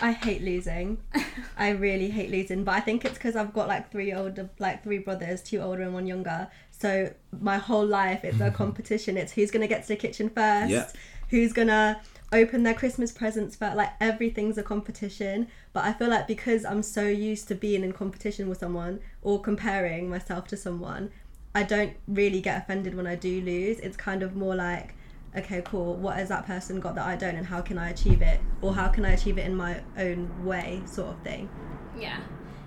I 0.00 0.12
hate 0.12 0.42
losing. 0.42 0.96
I 1.58 1.68
really 1.70 2.08
hate 2.08 2.30
losing, 2.30 2.64
but 2.64 2.72
I 2.74 2.80
think 2.80 3.04
it's 3.04 3.14
because 3.14 3.36
I've 3.36 3.52
got 3.52 3.68
like 3.68 3.92
three 3.92 4.12
older, 4.14 4.48
like 4.58 4.82
three 4.82 4.98
brothers, 4.98 5.42
two 5.42 5.58
older 5.60 5.82
and 5.82 5.92
one 5.92 6.06
younger. 6.06 6.48
So 6.70 7.12
my 7.40 7.58
whole 7.58 7.86
life 7.86 8.24
it's 8.24 8.40
a 8.40 8.50
competition. 8.62 9.18
It's 9.18 9.32
who's 9.32 9.50
gonna 9.50 9.68
get 9.68 9.82
to 9.82 9.88
the 9.88 9.96
kitchen 9.96 10.30
first, 10.30 10.70
Yeah. 10.70 10.88
who's 11.28 11.52
gonna 11.52 12.00
open 12.32 12.62
their 12.64 12.74
Christmas 12.74 13.12
presents 13.12 13.54
first. 13.54 13.76
Like 13.76 13.90
everything's 14.00 14.56
a 14.58 14.62
competition. 14.64 15.46
But 15.74 15.84
I 15.84 15.92
feel 15.92 16.08
like 16.08 16.26
because 16.26 16.64
I'm 16.64 16.82
so 16.82 17.06
used 17.06 17.46
to 17.48 17.54
being 17.54 17.84
in 17.84 17.92
competition 17.92 18.48
with 18.48 18.58
someone 18.58 18.98
or 19.22 19.40
comparing 19.42 20.08
myself 20.08 20.48
to 20.48 20.56
someone, 20.56 21.10
I 21.54 21.62
don't 21.64 21.92
really 22.08 22.40
get 22.40 22.62
offended 22.62 22.94
when 22.96 23.06
I 23.06 23.14
do 23.14 23.40
lose. 23.42 23.78
It's 23.78 23.96
kind 23.96 24.22
of 24.24 24.34
more 24.34 24.56
like 24.56 24.94
okay, 25.36 25.62
cool, 25.64 25.96
what 25.96 26.16
has 26.16 26.28
that 26.28 26.46
person 26.46 26.80
got 26.80 26.94
that 26.94 27.06
I 27.06 27.16
don't 27.16 27.36
and 27.36 27.46
how 27.46 27.60
can 27.60 27.78
I 27.78 27.90
achieve 27.90 28.22
it? 28.22 28.40
Or 28.62 28.74
how 28.74 28.88
can 28.88 29.04
I 29.04 29.12
achieve 29.12 29.38
it 29.38 29.46
in 29.46 29.54
my 29.54 29.80
own 29.98 30.44
way, 30.44 30.82
sort 30.86 31.10
of 31.10 31.18
thing. 31.20 31.48
Yeah. 31.98 32.20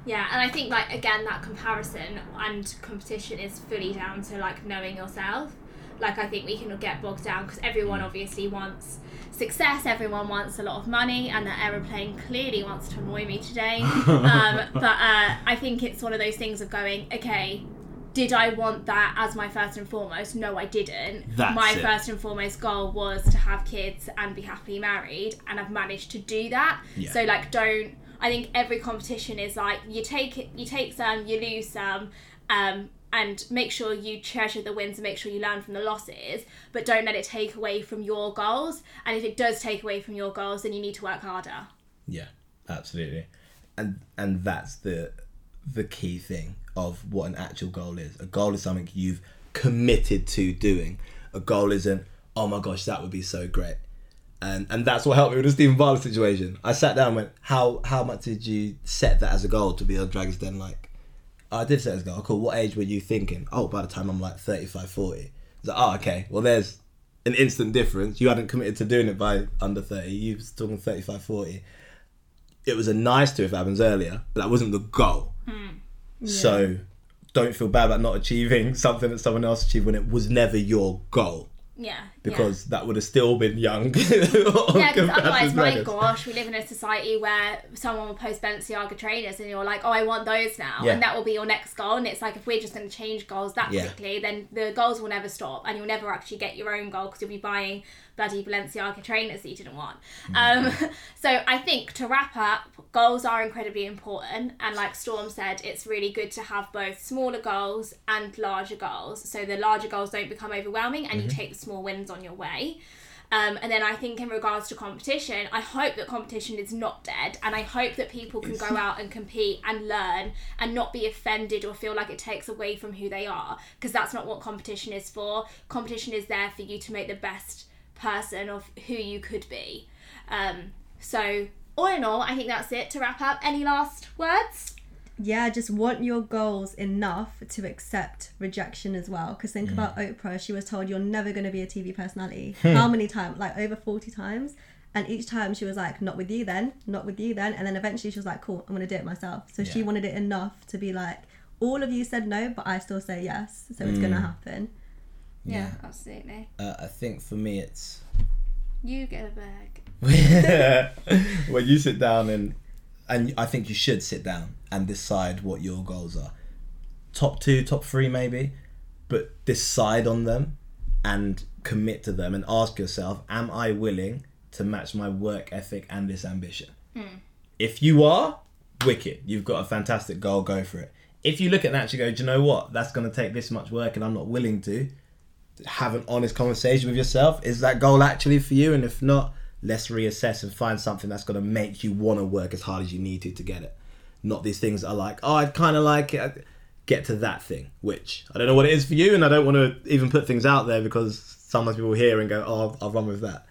Yeah, 0.06 0.26
and 0.32 0.42
I 0.42 0.50
think 0.50 0.70
like 0.70 0.94
again 0.94 1.26
that 1.26 1.44
comparison 1.44 2.22
and 2.40 2.74
competition 2.82 3.40
is 3.40 3.60
fully 3.60 3.92
down 3.92 4.22
to 4.24 4.38
like 4.38 4.66
knowing 4.66 4.96
yourself 4.96 5.52
like 6.00 6.18
I 6.18 6.28
think 6.28 6.46
we 6.46 6.58
can 6.58 6.76
get 6.78 7.02
bogged 7.02 7.24
down 7.24 7.46
because 7.46 7.60
everyone 7.64 8.02
obviously 8.02 8.48
wants 8.48 9.00
success 9.32 9.86
everyone 9.86 10.28
wants 10.28 10.60
a 10.60 10.64
lot 10.64 10.80
of 10.80 10.88
money 10.88 11.30
and 11.30 11.46
the 11.46 11.64
aeroplane 11.64 12.18
clearly 12.28 12.64
wants 12.64 12.88
to 12.90 13.00
annoy 13.00 13.26
me 13.26 13.38
today 13.40 13.82
um, 14.08 14.62
but 14.74 14.84
uh, 14.84 15.36
I 15.46 15.58
think 15.60 15.84
it's 15.84 16.02
one 16.02 16.14
of 16.14 16.20
those 16.20 16.36
things 16.36 16.62
of 16.62 16.70
going 16.70 17.08
okay 17.14 17.64
did 18.18 18.34
I 18.34 18.50
want 18.50 18.88
that 18.88 19.14
as 19.16 19.36
my 19.36 19.48
first 19.48 19.78
and 19.78 19.88
foremost? 19.88 20.36
No, 20.36 20.58
I 20.58 20.66
didn't. 20.66 21.36
That's 21.36 21.56
my 21.56 21.74
it. 21.74 21.82
first 21.84 22.10
and 22.10 22.20
foremost 22.20 22.60
goal 22.60 22.92
was 22.92 23.22
to 23.30 23.38
have 23.38 23.64
kids 23.64 24.10
and 24.18 24.36
be 24.36 24.42
happily 24.42 24.80
married, 24.80 25.36
and 25.46 25.60
I've 25.60 25.70
managed 25.70 26.10
to 26.12 26.18
do 26.18 26.50
that. 26.50 26.82
Yeah. 26.96 27.12
So 27.12 27.26
like, 27.26 27.52
don't. 27.52 27.96
I 28.20 28.32
think 28.32 28.50
every 28.56 28.80
competition 28.80 29.38
is 29.38 29.56
like 29.56 29.82
you 29.88 30.04
take 30.04 30.40
it, 30.40 30.50
you 30.56 30.66
take 30.66 30.94
some, 30.94 31.28
you 31.28 31.40
lose 31.40 31.70
some, 31.70 32.10
um, 32.50 32.90
and 33.14 33.46
make 33.52 33.72
sure 33.72 33.94
you 33.94 34.20
treasure 34.20 34.64
the 34.64 34.74
wins 34.74 34.98
and 34.98 35.04
make 35.04 35.20
sure 35.20 35.32
you 35.32 35.40
learn 35.40 35.62
from 35.62 35.76
the 35.76 35.82
losses, 35.82 36.44
but 36.72 36.88
don't 36.88 37.06
let 37.06 37.14
it 37.14 37.24
take 37.24 37.54
away 37.54 37.84
from 37.84 38.02
your 38.02 38.34
goals. 38.34 38.82
And 39.06 39.16
if 39.16 39.24
it 39.24 39.38
does 39.38 39.62
take 39.62 39.84
away 39.84 40.02
from 40.02 40.16
your 40.16 40.34
goals, 40.34 40.64
then 40.64 40.74
you 40.74 40.82
need 40.82 40.96
to 40.96 41.04
work 41.04 41.22
harder. 41.22 41.68
Yeah, 42.08 42.30
absolutely. 42.68 43.28
And 43.78 44.00
and 44.18 44.44
that's 44.44 44.78
the 44.78 45.12
the 45.72 45.84
key 45.84 46.18
thing 46.18 46.56
of 46.78 47.12
what 47.12 47.26
an 47.26 47.36
actual 47.36 47.70
goal 47.70 47.98
is. 47.98 48.18
A 48.22 48.26
goal 48.26 48.54
is 48.54 48.62
something 48.62 48.88
you've 48.94 49.20
committed 49.52 50.28
to 50.28 50.54
doing. 50.54 51.00
A 51.34 51.40
goal 51.40 51.72
isn't, 51.72 52.06
oh 52.36 52.48
my 52.48 52.60
gosh, 52.60 52.86
that 52.86 53.02
would 53.02 53.12
be 53.12 53.24
so 53.24 53.48
great. 53.48 53.76
And 54.40 54.68
and 54.70 54.86
that's 54.86 55.04
what 55.04 55.16
helped 55.16 55.32
me 55.32 55.38
with 55.38 55.46
the 55.46 55.52
Stephen 55.52 55.76
Bartlett 55.76 56.04
situation. 56.04 56.60
I 56.64 56.74
sat 56.74 56.96
down 56.96 57.08
and 57.08 57.16
went, 57.16 57.30
How 57.42 57.82
how 57.84 58.04
much 58.04 58.22
did 58.22 58.46
you 58.46 58.76
set 58.84 59.20
that 59.22 59.34
as 59.34 59.44
a 59.44 59.48
goal 59.48 59.74
to 59.74 59.84
be 59.84 59.98
on 59.98 60.10
Dragon's 60.10 60.38
Den? 60.38 60.60
Like, 60.60 60.92
I 61.52 61.66
did 61.66 61.82
set 61.82 61.96
as 61.96 62.02
a 62.04 62.06
goal. 62.06 62.22
Cool. 62.22 62.40
What 62.40 62.56
age 62.56 62.76
were 62.76 62.84
you 62.84 63.02
thinking? 63.02 63.48
Oh, 63.52 63.68
by 63.68 63.82
the 63.82 63.88
time 63.88 64.12
I'm 64.12 64.22
like 64.22 64.38
35, 64.38 64.92
40. 64.92 65.32
It's 65.60 65.68
like, 65.68 65.78
oh, 65.78 65.96
okay. 65.96 66.28
Well, 66.30 66.44
there's 66.44 66.78
an 67.26 67.34
instant 67.34 67.74
difference. 67.74 68.22
You 68.22 68.30
hadn't 68.30 68.48
committed 68.48 68.76
to 68.76 68.86
doing 68.86 69.08
it 69.08 69.18
by 69.18 69.48
under 69.60 69.82
30. 69.82 70.12
You 70.12 70.36
was 70.36 70.52
talking 70.52 70.78
35, 70.78 71.24
40 71.24 71.64
it 72.68 72.76
was 72.76 72.88
a 72.88 72.94
nice 72.94 73.32
to 73.32 73.46
if 73.46 73.54
it 73.54 73.56
happens 73.56 73.80
earlier, 73.80 74.22
but 74.34 74.42
that 74.42 74.50
wasn't 74.50 74.74
the 74.74 74.80
goal. 74.80 75.34
Hmm. 75.48 75.78
So 76.26 76.78
don't 77.34 77.56
feel 77.56 77.68
bad 77.68 77.86
about 77.86 78.02
not 78.02 78.16
achieving 78.16 78.74
something 78.74 79.12
that 79.12 79.20
someone 79.20 79.46
else 79.46 79.66
achieved 79.66 79.86
when 79.86 79.96
it 79.96 80.10
was 80.10 80.30
never 80.30 80.58
your 80.58 81.02
goal. 81.12 81.50
Yeah. 81.80 82.00
Because 82.24 82.66
that 82.66 82.88
would 82.88 82.96
have 82.96 83.06
still 83.06 83.38
been 83.38 83.58
young. 83.60 83.94
Yeah, 84.78 84.92
because 84.94 85.10
otherwise, 85.10 85.54
my 85.54 85.82
gosh, 85.84 86.26
we 86.26 86.34
live 86.34 86.48
in 86.48 86.56
a 86.56 86.66
society 86.66 87.18
where 87.18 87.62
someone 87.76 88.08
will 88.08 88.16
post 88.16 88.42
Balenciaga 88.42 88.98
trainers 88.98 89.40
and 89.40 89.50
you're 89.50 89.64
like, 89.64 89.82
oh, 89.84 89.92
I 89.92 90.04
want 90.04 90.26
those 90.26 90.58
now. 90.58 90.82
Yeah. 90.84 90.94
And 90.94 91.02
that 91.04 91.16
will 91.16 91.24
be 91.24 91.34
your 91.34 91.46
next 91.46 91.76
goal. 91.76 91.98
And 91.98 92.08
it's 92.08 92.22
like, 92.22 92.36
if 92.36 92.46
we're 92.48 92.60
just 92.60 92.74
going 92.74 92.90
to 92.90 92.96
change 92.96 93.28
goals 93.28 93.54
that 93.54 93.72
Yeah. 93.72 93.86
quickly, 93.88 94.20
then 94.20 94.48
the 94.52 94.72
goals 94.76 95.00
will 95.02 95.10
never 95.10 95.30
stop 95.30 95.64
and 95.68 95.78
you'll 95.78 95.88
never 95.88 96.12
actually 96.12 96.38
get 96.38 96.58
your 96.58 96.76
own 96.76 96.90
goal 96.90 97.06
because 97.06 97.22
you'll 97.22 97.30
be 97.30 97.38
buying 97.38 97.84
bloody 98.18 98.44
Balenciaga 98.44 99.02
trainers 99.02 99.42
that 99.44 99.50
you 99.50 99.56
didn't 99.56 99.76
want. 99.76 99.98
Um, 100.36 100.72
so 101.16 101.40
I 101.48 101.60
think 101.60 101.94
to 101.94 102.08
wrap 102.08 102.36
up, 102.36 102.62
goals 102.92 103.24
are 103.24 103.44
incredibly 103.44 103.86
important. 103.86 104.54
And 104.60 104.76
like 104.76 104.96
Storm 104.96 105.30
said, 105.30 105.62
it's 105.64 105.88
really 105.88 106.12
good 106.12 106.32
to 106.32 106.42
have 106.42 106.74
both 106.74 107.00
smaller 107.00 107.40
goals 107.40 107.94
and 108.08 108.38
larger 108.38 108.76
goals. 108.76 109.30
So 109.30 109.46
the 109.46 109.58
larger 109.58 109.88
goals 109.88 110.10
don't 110.10 110.28
become 110.28 110.52
overwhelming 110.52 111.08
and 111.08 111.22
you 111.22 111.30
take 111.30 111.50
the 111.54 111.58
small 111.58 111.82
wins 111.82 112.10
on 112.10 112.24
your 112.24 112.34
way. 112.34 112.80
Um, 113.30 113.60
and 113.62 113.70
then 113.70 113.84
I 113.84 113.94
think 113.94 114.22
in 114.22 114.30
regards 114.30 114.70
to 114.70 114.76
competition, 114.76 115.48
I 115.52 115.60
hope 115.60 115.96
that 115.98 116.08
competition 116.08 116.58
is 116.58 116.72
not 116.72 117.04
dead, 117.04 117.38
and 117.44 117.54
I 117.54 117.62
hope 117.62 117.96
that 117.96 118.10
people 118.10 118.40
can 118.40 118.56
go 118.56 118.78
out 118.78 119.02
and 119.02 119.12
compete 119.12 119.60
and 119.66 119.88
learn 119.88 120.32
and 120.60 120.74
not 120.74 120.94
be 120.94 121.06
offended 121.08 121.66
or 121.66 121.74
feel 121.74 121.94
like 121.94 122.10
it 122.10 122.20
takes 122.20 122.48
away 122.48 122.78
from 122.78 122.94
who 122.94 123.10
they 123.10 123.28
are, 123.28 123.58
because 123.78 123.92
that's 123.92 124.14
not 124.14 124.26
what 124.26 124.40
competition 124.40 124.94
is 124.94 125.10
for. 125.10 125.46
Competition 125.68 126.14
is 126.14 126.28
there 126.28 126.52
for 126.56 126.62
you 126.62 126.80
to 126.80 126.94
make 126.94 127.10
the 127.10 127.16
best 127.16 127.66
person 128.00 128.50
of 128.50 128.70
who 128.88 128.94
you 128.94 129.20
could 129.20 129.46
be. 129.50 129.88
Um, 130.30 130.72
so 131.00 131.48
all 131.76 131.88
in 131.88 132.04
all, 132.04 132.22
I 132.22 132.36
think 132.36 132.48
that's 132.48 132.72
it 132.72 132.90
to 132.92 133.00
wrap 133.00 133.22
up. 133.22 133.40
Any 133.44 133.64
last 133.64 134.08
words? 134.18 134.76
yeah, 135.20 135.50
just 135.50 135.70
want 135.70 136.04
your 136.04 136.22
goals 136.22 136.74
enough 136.76 137.42
to 137.50 137.66
accept 137.66 138.32
rejection 138.38 138.94
as 138.94 139.10
well. 139.10 139.34
Because 139.34 139.52
think 139.52 139.72
about 139.72 139.98
Oprah, 139.98 140.40
she 140.40 140.54
was 140.54 140.66
told 140.66 140.90
you're 140.90 141.00
never 141.00 141.32
going 141.32 141.44
to 141.44 141.52
be 141.52 141.62
a 141.62 141.68
TV 141.68 141.96
personality. 141.96 142.56
How 142.62 142.88
many 142.88 143.08
times? 143.08 143.40
Like 143.40 143.58
over 143.58 143.76
40 143.76 144.12
times. 144.12 144.56
And 144.94 145.10
each 145.10 145.28
time 145.28 145.54
she 145.54 145.66
was 145.66 145.76
like, 145.76 146.02
not 146.02 146.18
with 146.18 146.30
you 146.30 146.46
then, 146.46 146.74
not 146.86 147.06
with 147.06 147.20
you 147.20 147.34
then. 147.34 147.54
And 147.54 147.66
then 147.66 147.76
eventually 147.76 148.12
she 148.12 148.20
was 148.20 148.26
like, 148.26 148.42
cool, 148.42 148.64
I'm 148.68 148.76
going 148.76 148.88
to 148.88 148.96
do 148.96 149.00
it 149.00 149.06
myself. 149.06 149.44
So 149.54 149.64
she 149.64 149.84
wanted 149.84 150.06
it 150.06 150.16
enough 150.16 150.66
to 150.68 150.78
be 150.78 150.94
like, 150.94 151.20
all 151.60 151.82
of 151.82 151.92
you 151.92 152.04
said 152.04 152.28
no, 152.28 152.54
but 152.56 152.68
I 152.68 152.80
still 152.80 153.02
say 153.02 153.24
yes. 153.24 153.66
So 153.76 153.86
it's 153.86 154.00
going 154.00 154.14
to 154.14 154.22
happen. 154.22 154.70
Yeah, 155.48 155.72
absolutely. 155.84 156.50
Uh, 156.60 156.76
I 156.80 156.88
think 156.88 157.22
for 157.22 157.36
me, 157.36 157.60
it's 157.60 158.02
You 158.84 159.08
get 159.08 159.32
a 159.32 159.32
bag. 159.32 159.82
when 161.50 161.66
you 161.66 161.80
sit 161.80 161.98
down 161.98 162.30
and 162.30 162.54
and 163.10 163.34
I 163.38 163.46
think 163.46 163.70
you 163.70 163.76
should 163.76 164.04
sit 164.04 164.24
down 164.24 164.56
and 164.72 164.86
decide 164.86 165.42
what 165.42 165.62
your 165.62 165.84
goals 165.84 166.18
are. 166.18 166.32
Top 167.14 167.40
two, 167.40 167.64
top 167.64 167.84
three, 167.84 168.10
maybe, 168.10 168.52
but 169.08 169.44
decide 169.46 170.06
on 170.06 170.26
them 170.26 170.58
and 171.04 171.44
commit 171.64 172.04
to 172.04 172.12
them 172.12 172.36
and 172.36 172.44
ask 172.48 172.78
yourself: 172.78 173.24
Am 173.30 173.50
I 173.50 173.72
willing 173.72 174.26
to 174.52 174.64
match 174.64 174.94
my 174.94 175.10
work 175.10 175.50
ethic 175.52 175.86
and 175.90 176.10
this 176.10 176.26
ambition? 176.26 176.70
If 177.58 177.82
you 177.82 178.04
are, 178.04 178.40
wicked. 178.86 179.22
You've 179.26 179.46
got 179.46 179.62
a 179.62 179.66
fantastic 179.66 180.20
goal. 180.20 180.42
Go 180.42 180.64
for 180.64 180.80
it. 180.80 180.94
If 181.24 181.42
you 181.42 181.50
look 181.50 181.66
at 181.66 181.72
that 181.72 181.82
and 181.82 181.94
you 181.94 182.00
go, 182.00 182.12
do 182.12 182.24
you 182.24 182.26
know 182.26 182.44
what? 182.44 182.74
That's 182.74 182.92
going 182.92 183.10
to 183.10 183.16
take 183.16 183.34
this 183.34 183.50
much 183.52 183.72
work, 183.72 183.96
and 183.96 184.06
I'm 184.06 184.14
not 184.14 184.28
willing 184.28 184.62
to. 184.62 184.90
Have 185.66 185.96
an 185.96 186.04
honest 186.08 186.36
conversation 186.36 186.90
with 186.90 186.98
yourself. 186.98 187.44
Is 187.46 187.62
that 187.62 187.80
goal 187.80 188.04
actually 188.04 188.40
for 188.40 188.54
you? 188.54 188.74
And 188.74 188.84
if 188.84 189.02
not, 189.02 189.34
let's 189.64 189.88
reassess 189.88 190.44
and 190.44 190.54
find 190.54 190.80
something 190.80 191.10
that's 191.10 191.24
going 191.24 191.36
to 191.36 191.42
make 191.42 191.84
you 191.84 191.92
want 191.92 192.20
to 192.20 192.24
work 192.24 192.54
as 192.54 192.62
hard 192.62 192.84
as 192.84 192.94
you 192.94 193.00
need 193.00 193.22
to 193.24 193.32
to 193.32 193.44
get 193.44 193.64
it. 193.64 193.76
Not 194.24 194.44
these 194.44 194.60
things 194.60 194.82
that 194.82 194.90
are 194.90 194.96
like, 194.96 195.20
oh, 195.24 195.36
I'd 195.36 195.54
kind 195.54 195.76
of 195.76 195.84
like 195.84 196.14
it. 196.14 196.46
Get 196.86 197.06
to 197.06 197.16
that 197.18 197.42
thing, 197.42 197.72
which 197.82 198.26
I 198.34 198.38
don't 198.38 198.48
know 198.48 198.56
what 198.56 198.66
it 198.66 198.72
is 198.72 198.86
for 198.86 198.94
you, 198.94 199.14
and 199.14 199.26
I 199.26 199.28
don't 199.28 199.46
want 199.46 199.58
to 199.58 199.92
even 199.92 200.10
put 200.10 200.26
things 200.26 200.46
out 200.46 200.68
there 200.68 200.82
because 200.82 201.20
sometimes 201.20 201.76
people 201.76 201.92
hear 201.92 202.22
and 202.22 202.30
go, 202.30 202.44
oh, 202.48 202.60
I'll, 202.62 202.78
I'll 202.82 202.92
run 202.92 203.08
with 203.08 203.20
that. 203.22 203.46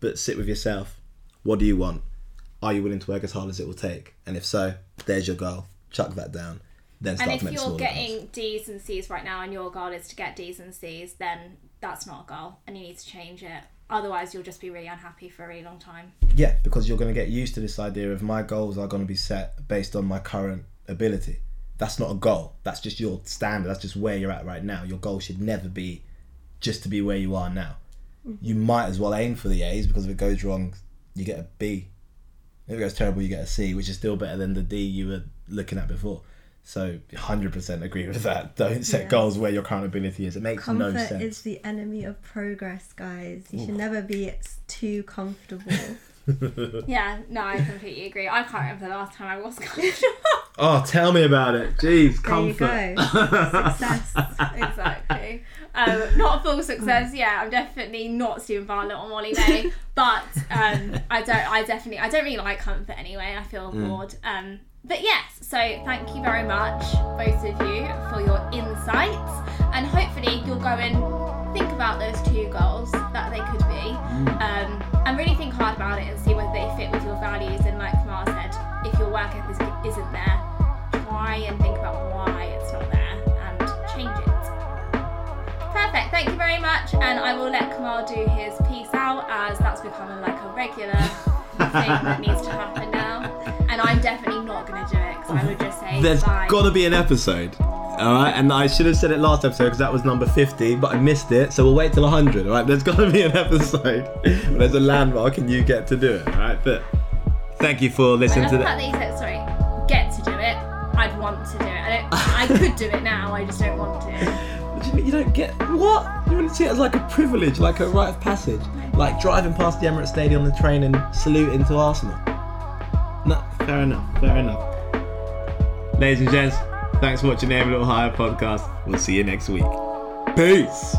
But 0.00 0.18
sit 0.18 0.36
with 0.36 0.48
yourself. 0.48 0.98
What 1.44 1.60
do 1.60 1.64
you 1.64 1.76
want? 1.76 2.02
Are 2.60 2.72
you 2.72 2.82
willing 2.82 2.98
to 2.98 3.10
work 3.10 3.22
as 3.22 3.32
hard 3.32 3.50
as 3.50 3.60
it 3.60 3.68
will 3.68 3.74
take? 3.74 4.14
And 4.26 4.36
if 4.36 4.44
so, 4.44 4.74
there's 5.06 5.28
your 5.28 5.36
goal. 5.36 5.66
Chuck 5.90 6.14
that 6.14 6.32
down. 6.32 6.60
Then 7.02 7.16
start 7.16 7.30
And 7.30 7.40
to 7.40 7.46
if 7.46 7.52
make 7.52 7.60
you're 7.60 7.76
getting 7.76 8.18
goals. 8.18 8.28
D's 8.30 8.68
and 8.68 8.80
C's 8.80 9.10
right 9.10 9.24
now 9.24 9.42
and 9.42 9.52
your 9.52 9.70
goal 9.70 9.88
is 9.88 10.06
to 10.08 10.16
get 10.16 10.36
D's 10.36 10.60
and 10.60 10.72
C's, 10.72 11.14
then 11.14 11.56
that's 11.80 12.06
not 12.06 12.24
a 12.24 12.28
goal 12.28 12.58
and 12.66 12.78
you 12.78 12.84
need 12.84 12.98
to 12.98 13.06
change 13.06 13.42
it. 13.42 13.62
Otherwise, 13.90 14.32
you'll 14.32 14.44
just 14.44 14.60
be 14.60 14.70
really 14.70 14.86
unhappy 14.86 15.28
for 15.28 15.44
a 15.44 15.48
really 15.48 15.64
long 15.64 15.78
time. 15.78 16.12
Yeah, 16.36 16.54
because 16.62 16.88
you're 16.88 16.96
going 16.96 17.12
to 17.12 17.20
get 17.20 17.28
used 17.28 17.54
to 17.54 17.60
this 17.60 17.78
idea 17.78 18.10
of 18.12 18.22
my 18.22 18.42
goals 18.42 18.78
are 18.78 18.86
going 18.86 19.02
to 19.02 19.06
be 19.06 19.16
set 19.16 19.68
based 19.68 19.96
on 19.96 20.06
my 20.06 20.20
current 20.20 20.64
ability. 20.88 21.40
That's 21.76 21.98
not 21.98 22.10
a 22.10 22.14
goal. 22.14 22.54
That's 22.62 22.80
just 22.80 23.00
your 23.00 23.20
standard. 23.24 23.68
That's 23.68 23.82
just 23.82 23.96
where 23.96 24.16
you're 24.16 24.30
at 24.30 24.46
right 24.46 24.62
now. 24.62 24.84
Your 24.84 24.98
goal 24.98 25.18
should 25.18 25.40
never 25.40 25.68
be 25.68 26.02
just 26.60 26.84
to 26.84 26.88
be 26.88 27.02
where 27.02 27.16
you 27.16 27.34
are 27.34 27.50
now. 27.50 27.76
Mm. 28.26 28.38
You 28.40 28.54
might 28.54 28.86
as 28.86 29.00
well 29.00 29.14
aim 29.14 29.34
for 29.34 29.48
the 29.48 29.62
A's 29.64 29.88
because 29.88 30.04
if 30.04 30.12
it 30.12 30.16
goes 30.16 30.44
wrong, 30.44 30.74
you 31.14 31.24
get 31.24 31.40
a 31.40 31.46
B. 31.58 31.88
If 32.68 32.76
it 32.76 32.78
goes 32.78 32.94
terrible, 32.94 33.20
you 33.20 33.28
get 33.28 33.40
a 33.40 33.46
C, 33.46 33.74
which 33.74 33.88
is 33.88 33.96
still 33.96 34.16
better 34.16 34.36
than 34.36 34.54
the 34.54 34.62
D 34.62 34.78
you 34.78 35.08
were 35.08 35.24
looking 35.48 35.78
at 35.78 35.88
before. 35.88 36.22
So, 36.64 36.98
100% 37.12 37.82
agree 37.82 38.06
with 38.06 38.22
that. 38.22 38.54
Don't 38.56 38.84
set 38.84 39.02
Yeah. 39.02 39.08
goals 39.08 39.36
where 39.36 39.50
your 39.50 39.62
current 39.62 39.84
ability 39.84 40.26
is. 40.26 40.36
It 40.36 40.42
makes 40.42 40.66
no 40.68 40.92
sense. 40.92 41.08
Comfort 41.08 41.24
is 41.24 41.42
the 41.42 41.62
enemy 41.64 42.04
of 42.04 42.22
progress, 42.22 42.92
guys. 42.92 43.46
You 43.50 43.66
should 43.66 43.76
never 43.76 44.00
be 44.00 44.32
too 44.68 45.02
comfortable. 45.02 45.72
Yeah, 46.86 47.18
no, 47.28 47.40
I 47.44 47.56
completely 47.56 48.06
agree. 48.06 48.28
I 48.28 48.44
can't 48.44 48.62
remember 48.62 48.84
the 48.88 48.90
last 48.94 49.16
time 49.18 49.26
I 49.26 49.42
was 49.42 49.58
comfortable. 49.58 50.08
oh, 50.58 50.84
tell 50.86 51.12
me 51.12 51.24
about 51.24 51.56
it. 51.56 51.74
Jeez, 51.78 51.80
There 51.80 52.40
you 52.40 52.54
comfort. 52.54 52.94
go. 52.94 53.02
Success. 53.72 54.14
exactly. 54.54 55.42
Um, 55.74 56.02
not 56.16 56.38
a 56.38 56.42
full 56.44 56.62
success. 56.62 57.12
Yeah, 57.12 57.40
I'm 57.42 57.50
definitely 57.50 58.06
not 58.06 58.40
Stephen 58.40 58.66
Bartlett 58.66 58.98
or 58.98 59.08
Molly-Mae, 59.08 59.72
but 59.96 60.22
um, 60.50 60.96
I 61.10 61.22
don't. 61.22 61.30
I 61.52 61.64
definitely. 61.64 61.98
I 61.98 62.08
don't 62.08 62.22
really 62.24 62.36
like 62.36 62.60
comfort 62.60 62.96
anyway. 62.96 63.34
I 63.36 63.42
feel 63.42 63.72
bored. 63.72 64.14
Um, 64.22 64.60
but 64.84 65.02
yes. 65.02 65.38
So 65.40 65.58
thank 65.84 66.14
you 66.14 66.22
very 66.22 66.44
much, 66.44 66.82
both 67.16 67.44
of 67.44 67.68
you, 67.68 67.86
for 68.10 68.20
your 68.24 68.40
insights, 68.52 69.32
and 69.74 69.86
hopefully 69.86 70.42
you'll 70.46 70.56
go 70.56 70.68
and 70.68 70.96
think 71.52 71.70
about 71.72 72.00
those 72.00 72.16
two 72.32 72.48
goals 72.48 72.90
that 72.92 73.30
they 73.30 73.40
could 73.52 73.66
be, 73.68 73.90
um, 74.40 74.82
and 75.04 75.18
really 75.18 75.34
think 75.34 75.52
hard 75.52 75.76
about 75.76 75.98
it 76.00 76.08
and 76.08 76.18
see 76.18 76.32
whether 76.32 76.52
they 76.52 76.66
fit 76.76 76.90
with 76.90 77.04
your 77.04 77.16
values. 77.20 77.60
And 77.66 77.78
like 77.78 77.94
Mar 78.06 78.24
said, 78.24 78.56
if 78.86 78.98
your 78.98 79.10
work 79.10 79.34
ethic 79.34 79.68
isn't 79.84 80.12
there, 80.12 80.40
try 81.04 81.44
and 81.46 81.60
think 81.60 81.76
about 81.76 82.10
why 82.14 82.44
it's 82.44 82.72
not 82.72 82.90
there 82.90 83.22
and 83.44 83.58
change 83.92 84.16
it. 84.24 84.32
Perfect. 85.72 86.10
Thank 86.10 86.30
you 86.30 86.36
very 86.36 86.58
much, 86.58 86.94
and 86.94 87.20
I 87.20 87.34
will 87.34 87.50
let 87.50 87.76
Kamal 87.76 88.06
do 88.06 88.24
his 88.32 88.54
peace 88.68 88.88
out 88.94 89.26
as 89.28 89.58
that's 89.58 89.82
becoming 89.82 90.20
like 90.22 90.40
a 90.40 90.48
regular 90.56 91.02
thing 91.58 91.92
that 92.08 92.20
needs 92.20 92.40
to 92.42 92.50
happen 92.50 92.90
now. 92.90 93.01
And 93.72 93.80
I'm 93.80 94.02
definitely 94.02 94.44
not 94.44 94.66
going 94.66 94.84
to 94.84 94.92
do 94.94 94.98
it 95.00 95.16
because 95.16 95.30
I 95.30 95.46
would 95.46 95.58
just 95.58 95.80
say 95.80 96.02
There's 96.02 96.22
bye. 96.22 96.46
got 96.46 96.64
to 96.64 96.70
be 96.70 96.84
an 96.84 96.92
episode. 96.92 97.56
All 97.58 98.12
right, 98.12 98.32
and 98.32 98.52
I 98.52 98.66
should 98.66 98.84
have 98.84 98.98
said 98.98 99.12
it 99.12 99.18
last 99.18 99.46
episode 99.46 99.64
because 99.64 99.78
that 99.78 99.90
was 99.90 100.04
number 100.04 100.26
50, 100.26 100.76
but 100.76 100.94
I 100.94 100.98
missed 100.98 101.32
it. 101.32 101.54
So 101.54 101.64
we'll 101.64 101.74
wait 101.74 101.94
till 101.94 102.02
100. 102.02 102.46
All 102.46 102.52
right, 102.52 102.66
there's 102.66 102.82
got 102.82 102.96
to 102.96 103.10
be 103.10 103.22
an 103.22 103.34
episode 103.34 104.04
where 104.24 104.34
there's 104.58 104.74
a 104.74 104.80
landmark 104.80 105.38
and 105.38 105.48
you 105.48 105.64
get 105.64 105.86
to 105.86 105.96
do 105.96 106.16
it. 106.16 106.26
All 106.26 106.34
right, 106.34 106.58
but 106.62 106.84
thank 107.56 107.80
you 107.80 107.88
for 107.88 108.14
listening 108.14 108.50
to 108.50 108.58
that. 108.58 108.76
that 108.76 108.84
you 108.86 108.92
said, 108.92 109.18
sorry, 109.18 109.86
get 109.88 110.12
to 110.16 110.22
do 110.22 110.32
it. 110.32 110.56
I'd 110.94 111.18
want 111.18 111.46
to 111.52 111.58
do 111.58 111.64
it. 111.64 111.70
I 111.70 112.46
don't. 112.46 112.54
I 112.54 112.58
could 112.58 112.76
do 112.76 112.84
it 112.94 113.02
now. 113.02 113.32
I 113.32 113.46
just 113.46 113.58
don't 113.58 113.78
want 113.78 114.02
to. 114.02 114.48
What 114.72 114.82
do 114.82 114.88
you 114.88 114.94
mean 114.96 115.06
you 115.06 115.12
don't 115.12 115.32
get 115.32 115.50
what? 115.70 116.26
You 116.28 116.36
want 116.36 116.48
to 116.48 116.54
see 116.54 116.64
it 116.64 116.72
as 116.72 116.78
like 116.78 116.96
a 116.96 117.06
privilege, 117.08 117.58
like 117.60 117.80
a 117.80 117.86
rite 117.86 118.08
of 118.08 118.20
passage, 118.20 118.60
like 118.94 119.20
driving 119.20 119.54
past 119.54 119.80
the 119.80 119.86
Emirates 119.86 120.08
Stadium 120.08 120.42
on 120.42 120.48
the 120.48 120.56
train 120.56 120.82
and 120.82 120.96
saluting 121.14 121.64
to 121.66 121.76
Arsenal. 121.76 122.18
No, 123.62 123.66
fair 123.66 123.80
enough, 123.82 124.20
fair 124.20 124.36
enough. 124.38 125.98
Ladies 126.00 126.20
and 126.22 126.30
gents, 126.30 126.56
thanks 127.00 127.20
for 127.20 127.28
watching 127.28 127.48
the 127.48 127.54
Aim 127.56 127.68
a 127.68 127.70
Little 127.70 127.86
Higher 127.86 128.10
podcast. 128.10 128.68
We'll 128.86 128.98
see 128.98 129.14
you 129.16 129.22
next 129.24 129.48
week. 129.48 129.62
Peace. 130.36 130.96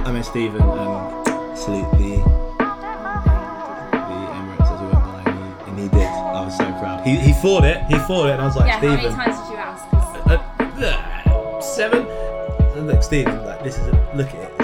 I 0.00 0.10
met 0.12 0.24
Stephen 0.24 0.62
um, 0.62 1.24
salute 1.54 1.90
the 1.92 1.98
the 1.98 2.64
Emirates 4.32 4.72
as 4.72 4.80
we 4.80 4.86
went 4.86 5.04
by, 5.04 5.22
and 5.26 5.38
he, 5.38 5.70
and 5.70 5.78
he 5.78 5.88
did. 5.88 6.06
I 6.08 6.44
was 6.44 6.56
so 6.56 6.64
proud. 6.78 7.06
He 7.06 7.16
he 7.16 7.32
fought 7.34 7.64
it. 7.64 7.82
He 7.84 7.98
fought 7.98 8.28
it, 8.28 8.32
and 8.32 8.40
I 8.42 8.46
was 8.46 8.56
like, 8.56 8.66
Yeah. 8.66 8.78
How 8.78 8.86
many 8.96 9.08
times 9.10 9.36
did 9.40 9.50
you 9.52 9.58
ask? 9.58 9.84
'Cause 9.90 10.16
Uh, 10.26 10.86
uh, 10.86 11.60
seven. 11.60 12.06
And 12.76 12.86
look, 12.86 13.02
Stephen, 13.02 13.44
like 13.44 13.62
this 13.62 13.76
is 13.78 13.86
a 13.88 14.10
look 14.14 14.28
at 14.28 14.34
it. 14.36 14.57